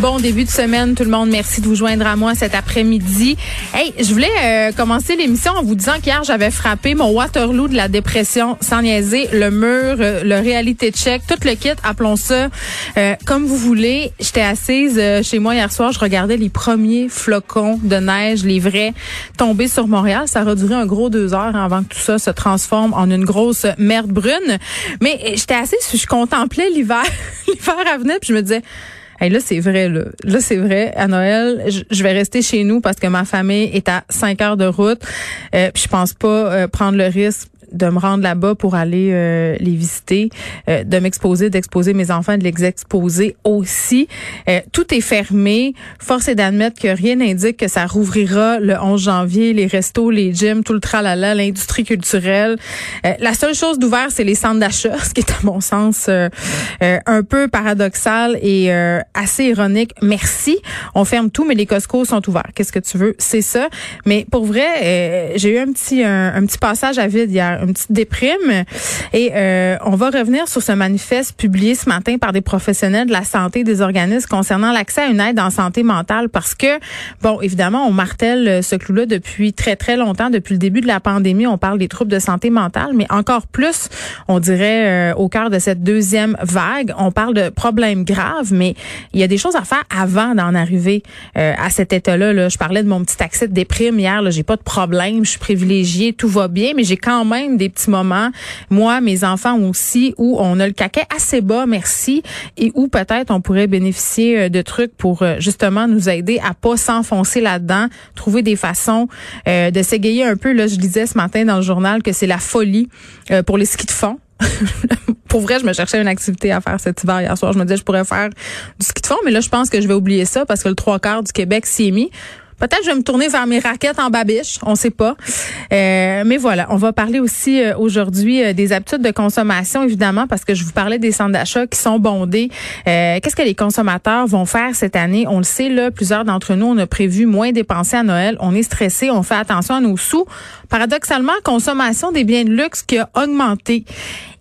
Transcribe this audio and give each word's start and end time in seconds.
Bon 0.00 0.18
début 0.18 0.44
de 0.44 0.50
semaine, 0.50 0.94
tout 0.94 1.02
le 1.02 1.10
monde. 1.10 1.28
Merci 1.28 1.60
de 1.60 1.66
vous 1.66 1.74
joindre 1.74 2.06
à 2.06 2.14
moi 2.14 2.36
cet 2.36 2.54
après-midi. 2.54 3.36
Hey, 3.74 3.92
je 3.98 4.12
voulais 4.12 4.28
euh, 4.44 4.70
commencer 4.70 5.16
l'émission 5.16 5.50
en 5.50 5.64
vous 5.64 5.74
disant 5.74 5.94
qu'hier, 6.00 6.22
j'avais 6.22 6.52
frappé 6.52 6.94
mon 6.94 7.10
Waterloo 7.10 7.66
de 7.66 7.74
la 7.74 7.88
dépression, 7.88 8.56
sans 8.60 8.82
niaiser, 8.82 9.28
le 9.32 9.50
mur, 9.50 9.96
euh, 9.98 10.22
le 10.22 10.36
réalité 10.36 10.92
check, 10.92 11.22
tout 11.26 11.34
le 11.44 11.54
kit, 11.56 11.70
appelons 11.82 12.14
ça 12.14 12.48
euh, 12.96 13.16
comme 13.24 13.44
vous 13.44 13.56
voulez. 13.56 14.12
J'étais 14.20 14.42
assise 14.42 15.02
chez 15.24 15.40
moi 15.40 15.56
hier 15.56 15.72
soir, 15.72 15.90
je 15.90 15.98
regardais 15.98 16.36
les 16.36 16.48
premiers 16.48 17.08
flocons 17.08 17.80
de 17.82 17.96
neige, 17.96 18.44
les 18.44 18.60
vrais, 18.60 18.94
tomber 19.36 19.66
sur 19.66 19.88
Montréal. 19.88 20.28
Ça 20.28 20.42
a 20.42 20.54
duré 20.54 20.76
un 20.76 20.86
gros 20.86 21.10
deux 21.10 21.34
heures 21.34 21.56
avant 21.56 21.82
que 21.82 21.94
tout 21.94 22.00
ça 22.00 22.20
se 22.20 22.30
transforme 22.30 22.94
en 22.94 23.10
une 23.10 23.24
grosse 23.24 23.66
merde 23.78 24.12
brune. 24.12 24.58
Mais 25.00 25.34
j'étais 25.34 25.54
assise, 25.54 25.90
je 25.92 26.06
contemplais 26.06 26.70
l'hiver, 26.70 27.02
l'hiver 27.48 27.74
à 27.92 27.98
venir, 27.98 28.18
puis 28.20 28.28
je 28.28 28.34
me 28.34 28.42
disais 28.42 28.62
Hey, 29.20 29.30
là, 29.30 29.40
c'est 29.40 29.58
vrai, 29.58 29.88
là. 29.88 30.04
Là, 30.22 30.40
c'est 30.40 30.56
vrai. 30.56 30.92
À 30.94 31.08
Noël, 31.08 31.64
je, 31.68 32.02
vais 32.02 32.12
rester 32.12 32.40
chez 32.40 32.62
nous 32.62 32.80
parce 32.80 32.98
que 32.98 33.08
ma 33.08 33.24
famille 33.24 33.64
est 33.72 33.88
à 33.88 34.04
cinq 34.08 34.40
heures 34.40 34.56
de 34.56 34.66
route. 34.66 35.00
Euh, 35.54 35.70
puis 35.74 35.82
je 35.82 35.88
pense 35.88 36.14
pas 36.14 36.28
euh, 36.28 36.68
prendre 36.68 36.96
le 36.96 37.06
risque 37.06 37.48
de 37.72 37.86
me 37.86 37.98
rendre 37.98 38.22
là-bas 38.22 38.54
pour 38.54 38.74
aller 38.74 39.10
euh, 39.12 39.56
les 39.60 39.74
visiter, 39.74 40.30
euh, 40.68 40.84
de 40.84 40.98
m'exposer, 40.98 41.50
d'exposer 41.50 41.94
mes 41.94 42.10
enfants, 42.10 42.36
de 42.36 42.44
les 42.44 42.64
exposer 42.64 43.36
aussi. 43.44 44.08
Euh, 44.48 44.60
tout 44.72 44.94
est 44.94 45.00
fermé. 45.00 45.74
Force 45.98 46.28
est 46.28 46.34
d'admettre 46.34 46.80
que 46.80 46.88
rien 46.88 47.16
n'indique 47.16 47.58
que 47.58 47.68
ça 47.68 47.86
rouvrira 47.86 48.58
le 48.60 48.74
11 48.80 49.02
janvier, 49.02 49.52
les 49.52 49.66
restos, 49.66 50.10
les 50.10 50.32
gyms, 50.32 50.64
tout 50.64 50.72
le 50.72 50.80
tralala, 50.80 51.34
l'industrie 51.34 51.84
culturelle. 51.84 52.56
la 53.04 53.34
seule 53.34 53.54
chose 53.54 53.78
d'ouvert, 53.78 54.08
c'est 54.10 54.24
les 54.24 54.34
centres 54.34 54.60
d'achat, 54.60 54.98
ce 55.02 55.14
qui 55.14 55.20
est 55.20 55.30
à 55.30 55.38
mon 55.44 55.60
sens 55.60 56.08
un 56.80 57.22
peu 57.22 57.48
paradoxal 57.48 58.38
et 58.42 58.70
assez 59.14 59.44
ironique. 59.44 59.92
Merci. 60.02 60.58
On 60.94 61.04
ferme 61.04 61.30
tout, 61.30 61.44
mais 61.44 61.54
les 61.54 61.66
Costco 61.66 62.04
sont 62.04 62.26
ouverts. 62.28 62.50
Qu'est-ce 62.54 62.72
que 62.72 62.78
tu 62.78 62.98
veux? 62.98 63.14
C'est 63.18 63.42
ça. 63.42 63.68
Mais 64.06 64.26
pour 64.30 64.44
vrai, 64.44 65.32
j'ai 65.36 65.54
eu 65.54 65.58
un 65.58 65.72
petit 65.72 66.02
un 66.04 66.44
petit 66.46 66.58
passage 66.58 66.98
à 66.98 67.06
vide 67.06 67.30
hier 67.30 67.57
une 67.62 67.72
petite 67.72 67.92
déprime. 67.92 68.64
Et 69.12 69.30
euh, 69.34 69.76
on 69.84 69.96
va 69.96 70.10
revenir 70.10 70.48
sur 70.48 70.62
ce 70.62 70.72
manifeste 70.72 71.36
publié 71.36 71.74
ce 71.74 71.88
matin 71.88 72.18
par 72.18 72.32
des 72.32 72.40
professionnels 72.40 73.06
de 73.06 73.12
la 73.12 73.24
santé 73.24 73.64
des 73.64 73.80
organismes 73.80 74.28
concernant 74.28 74.72
l'accès 74.72 75.02
à 75.02 75.06
une 75.06 75.20
aide 75.20 75.40
en 75.40 75.50
santé 75.50 75.82
mentale 75.82 76.28
parce 76.28 76.54
que, 76.54 76.78
bon, 77.22 77.40
évidemment, 77.40 77.86
on 77.86 77.92
martèle 77.92 78.62
ce 78.62 78.76
clou-là 78.76 79.06
depuis 79.06 79.52
très, 79.52 79.76
très 79.76 79.96
longtemps. 79.96 80.30
Depuis 80.30 80.54
le 80.54 80.58
début 80.58 80.80
de 80.80 80.86
la 80.86 81.00
pandémie, 81.00 81.46
on 81.46 81.58
parle 81.58 81.78
des 81.78 81.88
troubles 81.88 82.10
de 82.10 82.18
santé 82.18 82.50
mentale, 82.50 82.90
mais 82.94 83.06
encore 83.10 83.46
plus, 83.46 83.88
on 84.28 84.40
dirait, 84.40 85.12
euh, 85.12 85.14
au 85.14 85.28
cœur 85.28 85.50
de 85.50 85.58
cette 85.58 85.82
deuxième 85.82 86.36
vague, 86.42 86.92
on 86.98 87.10
parle 87.10 87.34
de 87.34 87.48
problèmes 87.48 88.04
graves, 88.04 88.52
mais 88.52 88.74
il 89.12 89.20
y 89.20 89.22
a 89.22 89.28
des 89.28 89.38
choses 89.38 89.56
à 89.56 89.62
faire 89.62 89.84
avant 89.94 90.34
d'en 90.34 90.54
arriver 90.54 91.02
euh, 91.36 91.54
à 91.58 91.70
cet 91.70 91.92
état-là. 91.92 92.32
Là. 92.32 92.48
Je 92.48 92.58
parlais 92.58 92.82
de 92.82 92.88
mon 92.88 93.02
petit 93.04 93.22
accès 93.22 93.48
de 93.48 93.52
déprime 93.52 93.98
hier. 93.98 94.22
J'ai 94.30 94.42
pas 94.42 94.56
de 94.56 94.62
problème, 94.62 95.24
je 95.24 95.30
suis 95.30 95.38
privilégiée, 95.38 96.12
tout 96.12 96.28
va 96.28 96.48
bien, 96.48 96.72
mais 96.76 96.84
j'ai 96.84 96.96
quand 96.96 97.24
même 97.24 97.47
des 97.56 97.68
petits 97.68 97.90
moments, 97.90 98.30
moi, 98.70 99.00
mes 99.00 99.24
enfants 99.24 99.58
aussi, 99.58 100.14
où 100.18 100.36
on 100.40 100.60
a 100.60 100.66
le 100.66 100.72
caquet 100.72 101.04
assez 101.14 101.40
bas, 101.40 101.66
merci, 101.66 102.22
et 102.56 102.70
où 102.74 102.88
peut-être 102.88 103.30
on 103.30 103.40
pourrait 103.40 103.66
bénéficier 103.66 104.38
euh, 104.38 104.48
de 104.48 104.62
trucs 104.62 104.96
pour 104.96 105.22
euh, 105.22 105.36
justement 105.38 105.88
nous 105.88 106.08
aider 106.08 106.40
à 106.44 106.54
pas 106.54 106.76
s'enfoncer 106.76 107.40
là-dedans, 107.40 107.86
trouver 108.14 108.42
des 108.42 108.56
façons 108.56 109.08
euh, 109.46 109.70
de 109.70 109.82
s'égayer 109.82 110.24
un 110.24 110.36
peu. 110.36 110.52
Là, 110.52 110.66
je 110.66 110.76
disais 110.76 111.06
ce 111.06 111.16
matin 111.16 111.44
dans 111.44 111.56
le 111.56 111.62
journal 111.62 112.02
que 112.02 112.12
c'est 112.12 112.26
la 112.26 112.38
folie 112.38 112.88
pour 113.46 113.58
les 113.58 113.66
skis 113.66 113.86
de 113.86 113.90
fond. 113.90 114.18
pour 115.28 115.40
vrai, 115.40 115.58
je 115.60 115.66
me 115.66 115.72
cherchais 115.72 116.00
une 116.00 116.08
activité 116.08 116.52
à 116.52 116.60
faire 116.60 116.78
cet 116.80 117.02
hiver 117.02 117.20
hier 117.20 117.36
soir. 117.36 117.52
Je 117.52 117.58
me 117.58 117.64
disais, 117.64 117.76
je 117.76 117.84
pourrais 117.84 118.04
faire 118.04 118.30
du 118.30 118.86
ski 118.86 119.02
de 119.02 119.06
fond, 119.06 119.18
mais 119.24 119.30
là, 119.30 119.40
je 119.40 119.48
pense 119.48 119.68
que 119.70 119.80
je 119.80 119.88
vais 119.88 119.94
oublier 119.94 120.24
ça 120.24 120.46
parce 120.46 120.62
que 120.62 120.68
le 120.68 120.74
trois 120.74 120.98
quarts 120.98 121.22
du 121.22 121.32
Québec 121.32 121.66
s'y 121.66 121.88
est 121.88 121.92
mis. 121.92 122.10
Peut-être 122.58 122.82
je 122.82 122.90
vais 122.90 122.96
me 122.96 123.02
tourner 123.02 123.28
vers 123.28 123.46
mes 123.46 123.60
raquettes 123.60 124.00
en 124.00 124.10
babiche, 124.10 124.58
on 124.64 124.74
sait 124.74 124.90
pas. 124.90 125.16
Euh, 125.72 126.24
mais 126.26 126.36
voilà, 126.36 126.66
on 126.70 126.76
va 126.76 126.92
parler 126.92 127.20
aussi 127.20 127.62
euh, 127.62 127.76
aujourd'hui 127.76 128.42
euh, 128.42 128.52
des 128.52 128.72
habitudes 128.72 129.02
de 129.02 129.10
consommation, 129.12 129.84
évidemment, 129.84 130.26
parce 130.26 130.44
que 130.44 130.54
je 130.54 130.64
vous 130.64 130.72
parlais 130.72 130.98
des 130.98 131.12
centres 131.12 131.32
d'achat 131.32 131.66
qui 131.66 131.78
sont 131.78 131.98
bondés. 131.98 132.50
Qu'est-ce 132.84 133.36
que 133.36 133.42
les 133.42 133.54
consommateurs 133.54 134.26
vont 134.26 134.44
faire 134.44 134.74
cette 134.74 134.96
année? 134.96 135.26
On 135.28 135.38
le 135.38 135.44
sait, 135.44 135.68
là, 135.68 135.90
plusieurs 135.90 136.24
d'entre 136.24 136.54
nous, 136.54 136.66
on 136.66 136.78
a 136.78 136.86
prévu 136.86 137.26
moins 137.26 137.52
dépenser 137.52 137.96
à 137.96 138.02
Noël. 138.02 138.36
On 138.40 138.54
est 138.54 138.62
stressé, 138.62 139.10
on 139.10 139.22
fait 139.22 139.34
attention 139.34 139.76
à 139.76 139.80
nos 139.80 139.96
sous. 139.96 140.26
Paradoxalement, 140.68 141.32
consommation 141.44 142.12
des 142.12 142.24
biens 142.24 142.44
de 142.44 142.50
luxe 142.50 142.82
qui 142.82 142.98
a 142.98 143.08
augmenté. 143.14 143.84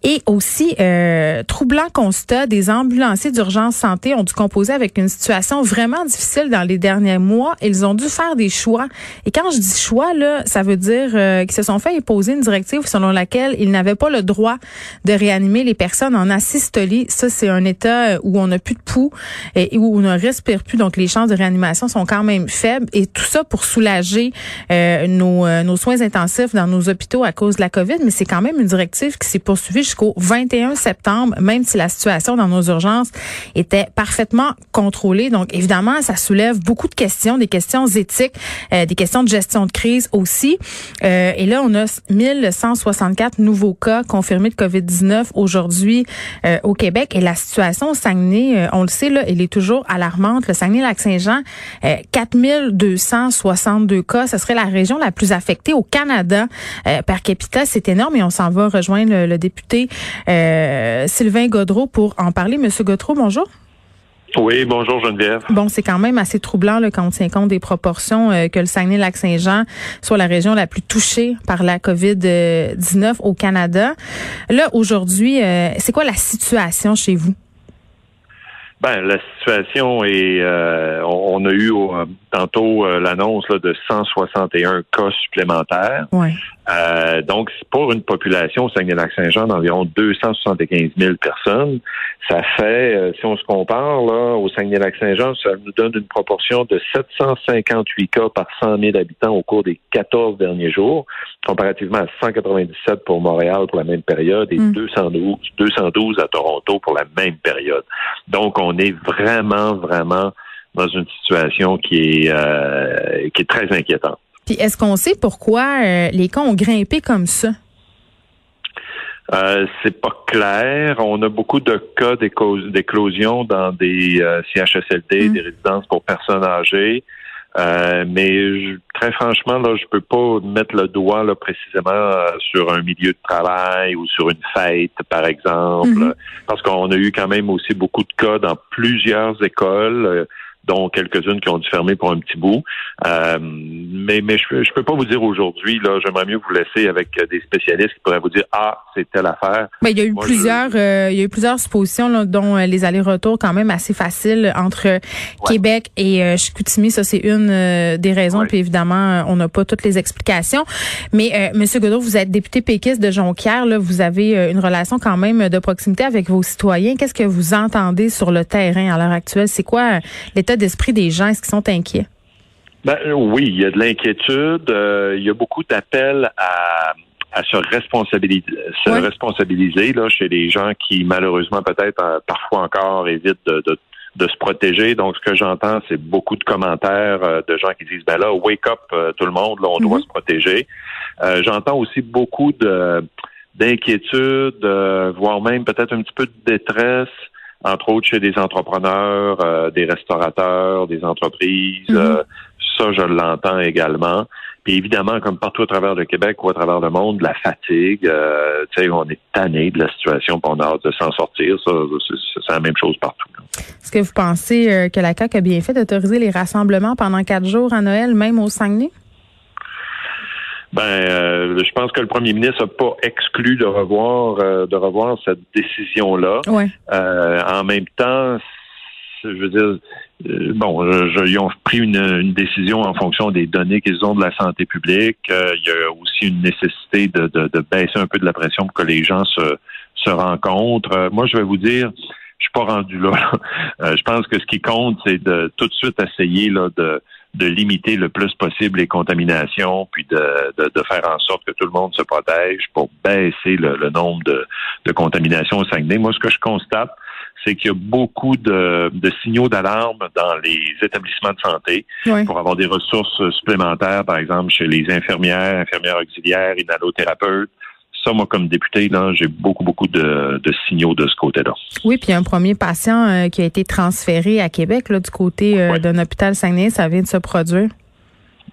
Et 0.03 0.21
aussi, 0.25 0.75
euh, 0.79 1.43
troublant 1.43 1.89
constat, 1.93 2.47
des 2.47 2.69
ambulanciers 2.69 3.31
d'urgence 3.31 3.75
santé 3.75 4.13
ont 4.13 4.23
dû 4.23 4.33
composer 4.33 4.73
avec 4.73 4.97
une 4.97 5.09
situation 5.09 5.61
vraiment 5.61 6.05
difficile 6.05 6.49
dans 6.49 6.63
les 6.63 6.77
derniers 6.77 7.17
mois. 7.17 7.55
Ils 7.61 7.85
ont 7.85 7.93
dû 7.93 8.05
faire 8.05 8.35
des 8.35 8.49
choix. 8.49 8.87
Et 9.25 9.31
quand 9.31 9.49
je 9.51 9.59
dis 9.59 9.77
choix, 9.77 10.13
là, 10.13 10.43
ça 10.45 10.63
veut 10.63 10.77
dire 10.77 11.11
euh, 11.13 11.45
qu'ils 11.45 11.55
se 11.55 11.63
sont 11.63 11.79
fait 11.79 11.95
imposer 11.95 12.33
une 12.33 12.41
directive 12.41 12.85
selon 12.85 13.11
laquelle 13.11 13.55
ils 13.59 13.71
n'avaient 13.71 13.95
pas 13.95 14.09
le 14.09 14.21
droit 14.21 14.57
de 15.05 15.13
réanimer 15.13 15.63
les 15.63 15.73
personnes 15.73 16.15
en 16.15 16.29
asystolie. 16.29 17.05
Ça, 17.09 17.29
c'est 17.29 17.49
un 17.49 17.65
état 17.65 18.19
où 18.23 18.39
on 18.39 18.47
n'a 18.47 18.59
plus 18.59 18.75
de 18.75 18.81
pouls 18.81 19.11
et 19.55 19.77
où 19.77 19.97
on 19.97 19.99
ne 19.99 20.17
respire 20.17 20.63
plus. 20.63 20.77
Donc, 20.77 20.97
les 20.97 21.07
chances 21.07 21.29
de 21.29 21.35
réanimation 21.35 21.87
sont 21.87 22.05
quand 22.05 22.23
même 22.23 22.47
faibles. 22.49 22.87
Et 22.93 23.07
tout 23.07 23.23
ça 23.23 23.43
pour 23.43 23.65
soulager 23.65 24.31
euh, 24.71 25.07
nos, 25.07 25.45
euh, 25.45 25.63
nos 25.63 25.77
soins 25.77 26.01
intensifs 26.01 26.53
dans 26.53 26.67
nos 26.67 26.89
hôpitaux 26.89 27.23
à 27.23 27.31
cause 27.31 27.55
de 27.55 27.61
la 27.61 27.69
COVID. 27.69 27.97
Mais 28.03 28.11
c'est 28.11 28.25
quand 28.25 28.41
même 28.41 28.59
une 28.59 28.67
directive 28.67 29.17
qui 29.17 29.27
s'est 29.27 29.39
poursuivie 29.39 29.83
jusqu'au 29.87 30.13
21 30.17 30.75
septembre, 30.75 31.35
même 31.39 31.63
si 31.63 31.77
la 31.77 31.89
situation 31.89 32.35
dans 32.35 32.47
nos 32.47 32.61
urgences 32.63 33.09
était 33.55 33.87
parfaitement 33.95 34.51
contrôlée. 34.71 35.29
Donc, 35.29 35.53
évidemment, 35.53 36.01
ça 36.01 36.15
soulève 36.15 36.59
beaucoup 36.59 36.87
de 36.87 36.95
questions, 36.95 37.37
des 37.37 37.47
questions 37.47 37.87
éthiques, 37.87 38.35
euh, 38.73 38.85
des 38.85 38.95
questions 38.95 39.23
de 39.23 39.29
gestion 39.29 39.65
de 39.65 39.71
crise 39.71 40.09
aussi. 40.11 40.57
Euh, 41.03 41.31
et 41.35 41.45
là, 41.45 41.61
on 41.63 41.73
a 41.73 41.85
1164 42.09 43.39
nouveaux 43.39 43.73
cas 43.73 44.03
confirmés 44.03 44.49
de 44.49 44.55
COVID-19 44.55 45.27
aujourd'hui 45.33 46.05
euh, 46.45 46.59
au 46.63 46.73
Québec. 46.73 47.15
Et 47.15 47.21
la 47.21 47.35
situation 47.35 47.91
au 47.91 47.93
Saguenay, 47.93 48.67
on 48.73 48.81
le 48.81 48.89
sait, 48.89 49.09
là, 49.09 49.23
elle 49.25 49.41
est 49.41 49.51
toujours 49.51 49.85
alarmante. 49.87 50.47
Le 50.47 50.53
Saguenay-Lac-Saint-Jean, 50.53 51.41
4262 52.11 54.01
cas. 54.01 54.27
Ce 54.27 54.37
serait 54.37 54.55
la 54.55 54.65
région 54.65 54.97
la 54.97 55.11
plus 55.11 55.31
affectée 55.31 55.73
au 55.73 55.83
Canada 55.83 56.47
par 57.05 57.21
capita. 57.21 57.65
C'est 57.65 57.87
énorme 57.87 58.15
et 58.15 58.23
on 58.23 58.29
s'en 58.29 58.49
va 58.49 58.67
rejoindre 58.67 59.11
le, 59.11 59.25
le 59.27 59.37
député 59.37 59.76
euh, 60.27 61.05
Sylvain 61.07 61.47
Godreau 61.47 61.87
pour 61.87 62.15
en 62.17 62.31
parler. 62.31 62.57
Monsieur 62.57 62.83
Godreau, 62.83 63.13
bonjour. 63.13 63.47
Oui, 64.35 64.65
bonjour 64.65 65.03
Geneviève. 65.03 65.43
Bon, 65.49 65.69
c'est 65.69 65.81
quand 65.81 65.99
même 65.99 66.17
assez 66.17 66.39
troublant 66.39 66.79
là, 66.79 66.91
quand 66.91 67.07
on 67.07 67.09
tient 67.09 67.29
compte 67.29 67.47
des 67.47 67.59
proportions 67.59 68.29
euh, 68.31 68.47
que 68.49 68.59
le 68.59 68.65
Saguenay-Lac-Saint-Jean 68.65 69.63
soit 70.01 70.17
la 70.17 70.27
région 70.27 70.53
la 70.53 70.67
plus 70.67 70.81
touchée 70.81 71.37
par 71.47 71.63
la 71.63 71.79
COVID-19 71.79 73.15
au 73.19 73.33
Canada. 73.33 73.93
Là, 74.49 74.69
aujourd'hui, 74.73 75.41
euh, 75.41 75.69
c'est 75.77 75.93
quoi 75.93 76.03
la 76.03 76.13
situation 76.13 76.95
chez 76.95 77.15
vous? 77.15 77.33
Ben, 78.81 79.01
la 79.01 79.17
situation 79.39 80.03
est, 80.03 80.39
on, 81.03 81.26
a 81.45 81.51
eu 81.51 81.71
tantôt 82.31 82.87
l'annonce 82.99 83.47
de 83.47 83.75
161 83.87 84.83
cas 84.91 85.11
supplémentaires. 85.23 86.07
Ouais. 86.11 86.33
Euh, 86.69 87.21
donc, 87.21 87.49
pour 87.71 87.93
une 87.93 88.01
population 88.01 88.65
au 88.65 88.69
Saguenay-Lac-Saint-Jean 88.69 89.47
d'environ 89.47 89.85
275 89.85 90.91
000 90.97 91.15
personnes, 91.15 91.79
ça 92.29 92.41
fait, 92.57 92.95
euh, 92.95 93.13
si 93.17 93.25
on 93.25 93.37
se 93.37 93.43
compare 93.45 94.01
là, 94.01 94.35
au 94.35 94.49
Saguenay-Lac-Saint-Jean, 94.49 95.33
ça 95.35 95.51
nous 95.63 95.71
donne 95.71 95.93
une 95.95 96.07
proportion 96.07 96.65
de 96.65 96.81
758 96.93 98.07
cas 98.09 98.29
par 98.35 98.47
100 98.61 98.79
000 98.79 98.97
habitants 98.97 99.33
au 99.33 99.43
cours 99.43 99.63
des 99.63 99.79
14 99.91 100.37
derniers 100.37 100.71
jours, 100.71 101.05
comparativement 101.45 101.99
à 101.99 102.07
197 102.21 103.05
pour 103.05 103.21
Montréal 103.21 103.67
pour 103.69 103.77
la 103.77 103.85
même 103.85 104.01
période 104.01 104.51
et 104.51 104.57
212, 104.57 105.37
mm. 105.37 105.37
212 105.57 106.19
à 106.19 106.27
Toronto 106.27 106.79
pour 106.79 106.93
la 106.93 107.05
même 107.15 107.37
période. 107.37 107.83
Donc, 108.27 108.59
on 108.59 108.77
est 108.77 108.91
vraiment, 109.05 109.75
vraiment 109.75 110.33
dans 110.77 110.87
une 110.87 111.05
situation 111.19 111.77
qui 111.77 112.25
est, 112.25 112.31
euh, 112.31 113.29
qui 113.33 113.41
est 113.41 113.49
très 113.49 113.71
inquiétante. 113.75 114.19
Puis 114.45 114.55
est-ce 114.55 114.77
qu'on 114.77 114.95
sait 114.95 115.15
pourquoi 115.19 115.81
euh, 115.83 116.09
les 116.11 116.29
cas 116.29 116.41
ont 116.41 116.53
grimpé 116.53 117.01
comme 117.01 117.25
ça? 117.25 117.49
Euh, 119.33 119.67
c'est 119.83 119.99
pas 119.99 120.23
clair. 120.25 120.95
On 120.99 121.21
a 121.21 121.29
beaucoup 121.29 121.59
de 121.59 121.77
cas 121.97 122.15
d'éclosion 122.15 123.43
dans 123.43 123.73
des 123.73 124.21
euh, 124.21 124.41
CHSLD, 124.53 125.29
mm. 125.29 125.33
des 125.33 125.41
résidences 125.41 125.85
pour 125.87 126.01
personnes 126.01 126.45
âgées. 126.45 127.03
Euh, 127.57 128.05
mais 128.07 128.77
très 128.93 129.11
franchement, 129.11 129.57
là, 129.57 129.75
je 129.75 129.85
peux 129.89 129.99
pas 129.99 130.39
mettre 130.41 130.75
le 130.75 130.87
doigt 130.87 131.23
là, 131.23 131.33
précisément 131.35 132.13
sur 132.39 132.71
un 132.71 132.83
milieu 132.83 133.13
de 133.13 133.17
travail 133.27 133.95
ou 133.95 134.05
sur 134.05 134.29
une 134.29 134.37
fête, 134.53 134.91
par 135.09 135.25
exemple, 135.25 136.15
parce 136.45 136.61
qu'on 136.61 136.91
a 136.91 136.95
eu 136.95 137.11
quand 137.11 137.27
même 137.27 137.49
aussi 137.49 137.73
beaucoup 137.73 138.03
de 138.03 138.13
cas 138.15 138.37
dans 138.37 138.55
plusieurs 138.69 139.43
écoles 139.43 140.27
dont 140.67 140.89
quelques-unes 140.89 141.39
qui 141.39 141.49
ont 141.49 141.57
dû 141.57 141.69
fermer 141.69 141.95
pour 141.95 142.11
un 142.11 142.19
petit 142.19 142.37
bout. 142.37 142.63
Euh, 143.05 143.37
mais 143.39 144.21
mais 144.21 144.37
je, 144.37 144.63
je 144.63 144.71
peux 144.73 144.83
pas 144.83 144.93
vous 144.93 145.05
dire 145.05 145.23
aujourd'hui. 145.23 145.79
Là, 145.83 145.99
j'aimerais 146.05 146.25
mieux 146.25 146.37
vous 146.37 146.53
laisser 146.53 146.87
avec 146.87 147.09
des 147.29 147.41
spécialistes 147.41 147.93
qui 147.93 147.99
pourraient 148.03 148.19
vous 148.19 148.29
dire 148.29 148.43
ah 148.51 148.83
c'est 148.95 149.09
telle 149.09 149.25
affaire. 149.25 149.67
Mais 149.81 149.91
il 149.91 149.97
y 149.97 150.01
a 150.01 150.05
eu 150.05 150.15
plusieurs 150.15 150.71
euh, 150.75 151.09
il 151.11 151.17
y 151.17 151.21
a 151.21 151.23
eu 151.23 151.29
plusieurs 151.29 151.59
suppositions 151.59 152.25
dont 152.25 152.57
euh, 152.57 152.65
les 152.65 152.85
allers-retours 152.85 153.37
quand 153.39 153.53
même 153.53 153.69
assez 153.69 153.93
faciles 153.93 154.51
entre 154.55 154.99
Québec 155.47 155.91
et 155.97 156.23
euh, 156.23 156.37
Chicoutimi. 156.37 156.91
Ça 156.91 157.03
c'est 157.03 157.19
une 157.19 157.47
des 157.97 158.13
raisons. 158.13 158.45
Puis 158.45 158.57
évidemment 158.57 159.25
on 159.27 159.35
n'a 159.35 159.47
pas 159.47 159.65
toutes 159.65 159.83
les 159.83 159.97
explications. 159.97 160.65
Mais 161.13 161.51
Monsieur 161.53 161.79
Godot, 161.79 161.99
vous 161.99 162.17
êtes 162.17 162.31
député 162.31 162.61
péquiste 162.61 163.01
de 163.01 163.11
Jonquière. 163.11 163.65
Là, 163.65 163.77
vous 163.77 164.01
avez 164.01 164.51
une 164.51 164.59
relation 164.59 164.99
quand 164.99 165.17
même 165.17 165.49
de 165.49 165.59
proximité 165.59 166.03
avec 166.03 166.29
vos 166.29 166.43
citoyens. 166.43 166.95
Qu'est-ce 166.95 167.13
que 167.13 167.23
vous 167.23 167.53
entendez 167.53 168.09
sur 168.09 168.31
le 168.31 168.43
terrain 168.43 168.93
à 168.93 168.97
l'heure 168.97 169.11
actuelle? 169.11 169.47
C'est 169.47 169.63
quoi 169.63 169.99
l'état 170.35 170.56
d'esprit 170.57 170.93
des 170.93 171.11
gens? 171.11 171.27
Est-ce 171.27 171.41
qu'ils 171.41 171.49
sont 171.49 171.69
inquiets? 171.69 172.07
Ben, 172.85 172.97
oui, 173.13 173.43
il 173.47 173.61
y 173.61 173.65
a 173.65 173.71
de 173.71 173.79
l'inquiétude. 173.79 174.69
il 175.17 175.23
y 175.23 175.29
a 175.29 175.33
beaucoup 175.33 175.63
d'appels 175.63 176.29
à 176.37 176.93
à 177.37 177.43
se 177.43 177.57
responsabiliser, 177.57 178.45
se 178.83 178.89
responsabiliser 178.89 179.93
là, 179.93 180.09
chez 180.09 180.27
les 180.27 180.49
gens 180.49 180.71
qui, 180.79 181.03
malheureusement, 181.03 181.61
peut-être 181.61 182.01
euh, 182.01 182.19
parfois 182.25 182.63
encore 182.63 183.07
évitent 183.07 183.45
de, 183.45 183.61
de, 183.65 183.77
de, 184.15 184.27
se 184.27 184.37
protéger. 184.37 184.95
Donc, 184.95 185.15
ce 185.17 185.29
que 185.29 185.35
j'entends, 185.35 185.79
c'est 185.87 186.01
beaucoup 186.01 186.35
de 186.35 186.43
commentaires 186.43 187.23
euh, 187.23 187.41
de 187.47 187.57
gens 187.57 187.73
qui 187.77 187.85
disent, 187.85 188.03
ben 188.05 188.17
là, 188.17 188.33
wake 188.33 188.65
up 188.67 188.79
euh, 188.93 189.11
tout 189.13 189.25
le 189.25 189.31
monde, 189.31 189.59
là, 189.61 189.67
on 189.69 189.79
doit 189.79 189.97
mhm. 189.97 190.03
se 190.03 190.07
protéger. 190.07 190.67
j'entends 191.43 191.77
aussi 191.77 192.01
beaucoup 192.01 192.51
de 192.51 193.03
d'inquiétude, 193.55 194.63
voire 195.17 195.41
même 195.41 195.65
peut-être 195.65 195.91
un 195.91 196.03
petit 196.03 196.13
peu 196.13 196.27
de 196.27 196.33
détresse, 196.45 197.09
entre 197.63 197.89
autres 197.89 198.07
chez 198.07 198.19
des 198.19 198.37
entrepreneurs, 198.37 199.71
des 199.71 199.85
restaurateurs, 199.85 200.87
des 200.87 201.03
entreprises. 201.03 201.89
Mhm. 201.89 202.23
ça, 202.77 202.93
je 202.93 203.01
l'entends 203.01 203.59
également. 203.59 204.27
Puis 204.67 204.75
évidemment, 204.75 205.21
comme 205.21 205.37
partout 205.37 205.61
à 205.61 205.65
travers 205.65 205.95
le 205.95 206.03
Québec 206.03 206.43
ou 206.43 206.49
à 206.49 206.53
travers 206.53 206.81
le 206.81 206.89
monde, 206.89 207.21
la 207.21 207.33
fatigue, 207.35 208.05
euh, 208.05 208.65
tu 208.75 208.83
sais, 208.83 208.89
on 208.89 209.05
est 209.05 209.19
tanné 209.31 209.71
de 209.71 209.79
la 209.79 209.89
situation, 209.93 210.41
puis 210.41 210.51
on 210.53 210.59
a 210.59 210.65
hâte 210.65 210.83
de 210.83 210.91
s'en 210.91 211.09
sortir. 211.13 211.55
Ça, 211.65 211.71
c'est 212.45 212.51
la 212.51 212.59
même 212.59 212.75
chose 212.75 212.97
partout. 212.99 213.29
Est-ce 213.57 213.93
que 213.93 213.99
vous 213.99 214.11
pensez 214.13 214.69
euh, 214.69 214.89
que 214.89 214.99
la 214.99 215.13
CAQ 215.17 215.37
a 215.37 215.39
bien 215.39 215.61
fait 215.61 215.73
d'autoriser 215.73 216.19
les 216.19 216.31
rassemblements 216.31 216.97
pendant 216.97 217.23
quatre 217.23 217.45
jours 217.45 217.71
à 217.71 217.81
Noël, 217.81 218.13
même 218.13 218.39
au 218.39 218.49
Saguenay? 218.49 218.91
Ben, 220.73 220.81
euh, 220.81 221.63
je 221.63 221.71
pense 221.71 221.91
que 221.91 222.01
le 222.01 222.07
premier 222.07 222.33
ministre 222.33 222.61
n'a 222.61 222.67
pas 222.67 222.95
exclu 223.01 223.55
de 223.55 223.65
revoir 223.65 224.67
de 224.67 224.75
revoir 224.75 225.17
cette 225.23 225.39
décision-là. 225.55 226.41
Ouais. 226.47 226.67
en 226.91 227.63
même 227.63 227.85
temps, 227.95 228.37
je 229.23 229.29
veux 229.29 229.49
dire, 229.49 229.79
euh, 230.25 230.53
bon, 230.55 230.91
je, 230.91 231.25
ils 231.25 231.39
ont 231.39 231.49
pris 231.63 231.77
une, 231.77 232.33
décision 232.33 232.81
en 232.81 232.93
fonction 232.93 233.31
des 233.31 233.45
données 233.45 233.81
qu'ils 233.81 234.03
ont 234.03 234.15
de 234.15 234.23
la 234.23 234.35
santé 234.35 234.65
publique. 234.65 235.17
Euh, 235.29 235.53
il 235.55 235.67
y 235.67 235.71
a 235.71 235.91
aussi 235.91 236.27
une 236.27 236.41
nécessité 236.41 237.07
de, 237.07 237.27
de, 237.27 237.65
baisser 237.71 237.97
un 237.97 238.07
peu 238.07 238.17
de 238.19 238.25
la 238.25 238.33
pression 238.33 238.65
pour 238.65 238.73
que 238.73 238.83
les 238.83 239.03
gens 239.03 239.23
se, 239.25 239.57
se 239.95 240.09
rencontrent. 240.09 240.95
Euh, 240.95 241.09
moi, 241.11 241.25
je 241.27 241.37
vais 241.37 241.43
vous 241.43 241.57
dire, 241.57 241.91
je 242.39 242.43
suis 242.43 242.51
pas 242.53 242.65
rendu 242.65 242.97
là. 242.99 243.11
je 243.95 244.01
pense 244.03 244.25
que 244.27 244.39
ce 244.39 244.45
qui 244.45 244.59
compte, 244.59 244.97
c'est 245.05 245.21
de 245.21 245.51
tout 245.57 245.67
de 245.67 245.73
suite 245.73 245.97
essayer 246.01 246.49
là, 246.49 246.69
de, 246.75 247.01
de 247.37 247.47
limiter 247.47 247.95
le 247.95 248.09
plus 248.09 248.33
possible 248.35 248.79
les 248.79 248.87
contaminations, 248.87 249.87
puis 249.91 250.05
de, 250.09 250.53
de, 250.57 250.83
faire 250.83 251.07
en 251.07 251.19
sorte 251.19 251.45
que 251.45 251.51
tout 251.51 251.65
le 251.65 251.71
monde 251.71 251.93
se 251.95 252.01
protège 252.01 252.63
pour 252.73 252.89
baisser 253.03 253.55
le, 253.55 253.89
nombre 253.89 254.23
de, 254.23 254.45
de 254.85 254.91
contaminations 254.91 255.59
au 255.59 255.65
Saguenay. 255.65 255.97
Moi, 255.97 256.11
ce 256.13 256.19
que 256.19 256.29
je 256.29 256.39
constate, 256.39 256.89
c'est 257.45 257.55
qu'il 257.55 257.67
y 257.67 257.71
a 257.71 257.77
beaucoup 257.77 258.35
de, 258.35 258.91
signaux 259.23 259.47
d'alarme 259.47 259.99
dans 260.15 260.35
les 260.43 260.59
établissements 260.81 261.33
de 261.33 261.39
santé 261.39 261.85
pour 262.25 262.37
avoir 262.37 262.55
des 262.55 262.65
ressources 262.65 263.29
supplémentaires, 263.31 264.03
par 264.03 264.17
exemple 264.17 264.51
chez 264.51 264.67
les 264.67 264.85
infirmières, 264.91 265.61
infirmières 265.61 265.97
auxiliaires, 266.01 266.55
inhalothérapeutes. 266.57 267.51
Ça, 268.07 268.13
moi, 268.13 268.25
comme 268.25 268.47
député, 268.47 268.87
là, 268.87 269.11
j'ai 269.15 269.27
beaucoup, 269.27 269.65
beaucoup 269.65 269.87
de, 269.87 270.39
signaux 270.65 270.95
de 270.95 271.05
ce 271.07 271.15
côté-là. 271.17 271.53
Oui, 271.83 271.97
puis 271.97 272.13
un 272.13 272.23
premier 272.23 272.55
patient 272.55 273.05
euh, 273.05 273.27
qui 273.27 273.41
a 273.41 273.45
été 273.45 273.65
transféré 273.65 274.39
à 274.39 274.47
Québec, 274.47 274.87
là, 274.87 275.01
du 275.01 275.11
côté 275.11 275.61
euh, 275.61 275.77
d'un 275.77 275.99
hôpital 275.99 276.33
Saguenay, 276.33 276.69
ça 276.69 276.87
vient 276.87 277.01
de 277.01 277.07
se 277.07 277.17
produire. 277.17 277.69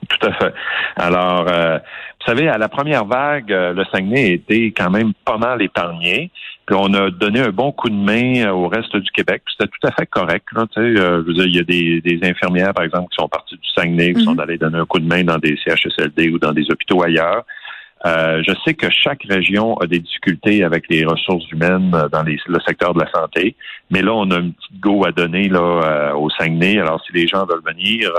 Tout 0.09 0.27
à 0.27 0.33
fait. 0.33 0.55
Alors, 0.97 1.47
euh, 1.49 1.79
vous 1.79 2.27
savez, 2.27 2.49
à 2.49 2.59
la 2.59 2.69
première 2.69 3.05
vague, 3.05 3.51
le 3.51 3.85
Saguenay 3.93 4.25
a 4.25 4.33
été 4.33 4.73
quand 4.73 4.91
même 4.91 5.12
pas 5.25 5.39
mal 5.39 5.62
épargné. 5.62 6.33
Puis 6.67 6.77
on 6.79 6.93
a 6.95 7.11
donné 7.11 7.41
un 7.41 7.50
bon 7.50 7.73
coup 7.73 7.91
de 7.91 7.95
main 7.95 8.50
au 8.50 8.69
reste 8.69 8.97
du 8.97 9.11
Québec. 9.11 9.43
C'était 9.53 9.71
tout 9.71 9.87
à 9.87 9.93
fait 9.93 10.07
correct. 10.07 10.47
Là, 10.53 10.65
euh, 10.79 11.23
je 11.23 11.27
veux 11.27 11.35
dire, 11.35 11.47
il 11.47 11.57
y 11.57 11.59
a 11.59 11.62
des, 11.62 12.00
des, 12.00 12.29
infirmières, 12.29 12.73
par 12.73 12.85
exemple, 12.85 13.11
qui 13.11 13.17
sont 13.21 13.29
parties 13.29 13.57
du 13.57 13.69
Saguenay, 13.75 14.15
qui 14.15 14.25
sont 14.25 14.33
mhm. 14.33 14.41
allées 14.41 14.59
donner 14.59 14.79
un 14.79 14.87
coup 14.87 14.99
de 14.99 15.07
main 15.07 15.23
dans 15.23 15.37
des 15.37 15.57
CHSLD 15.65 16.31
ou 16.31 16.39
dans 16.39 16.53
des 16.53 16.65
hôpitaux 16.71 17.03
ailleurs. 17.03 17.45
Euh, 18.06 18.43
je 18.47 18.53
sais 18.65 18.75
que 18.75 18.91
chaque 18.91 19.23
région 19.29 19.77
a 19.79 19.87
des 19.87 19.99
difficultés 19.99 20.62
avec 20.62 20.85
les 20.91 21.05
ressources 21.06 21.51
humaines 21.51 21.91
dans 22.12 22.23
les, 22.23 22.39
le 22.47 22.61
secteur 22.61 22.93
de 22.93 23.01
la 23.01 23.11
santé, 23.11 23.56
mais 23.91 24.03
là, 24.03 24.12
on 24.12 24.31
a 24.31 24.39
une 24.39 24.53
petite 24.53 24.81
go 24.81 25.06
à 25.06 25.12
donner 25.12 25.49
là 25.49 25.61
euh, 25.61 26.15
au 26.15 26.29
Saguenay. 26.31 26.79
Alors, 26.79 27.03
si 27.06 27.12
les 27.12 27.27
gens 27.27 27.47
veulent 27.47 27.65
venir, 27.65 28.11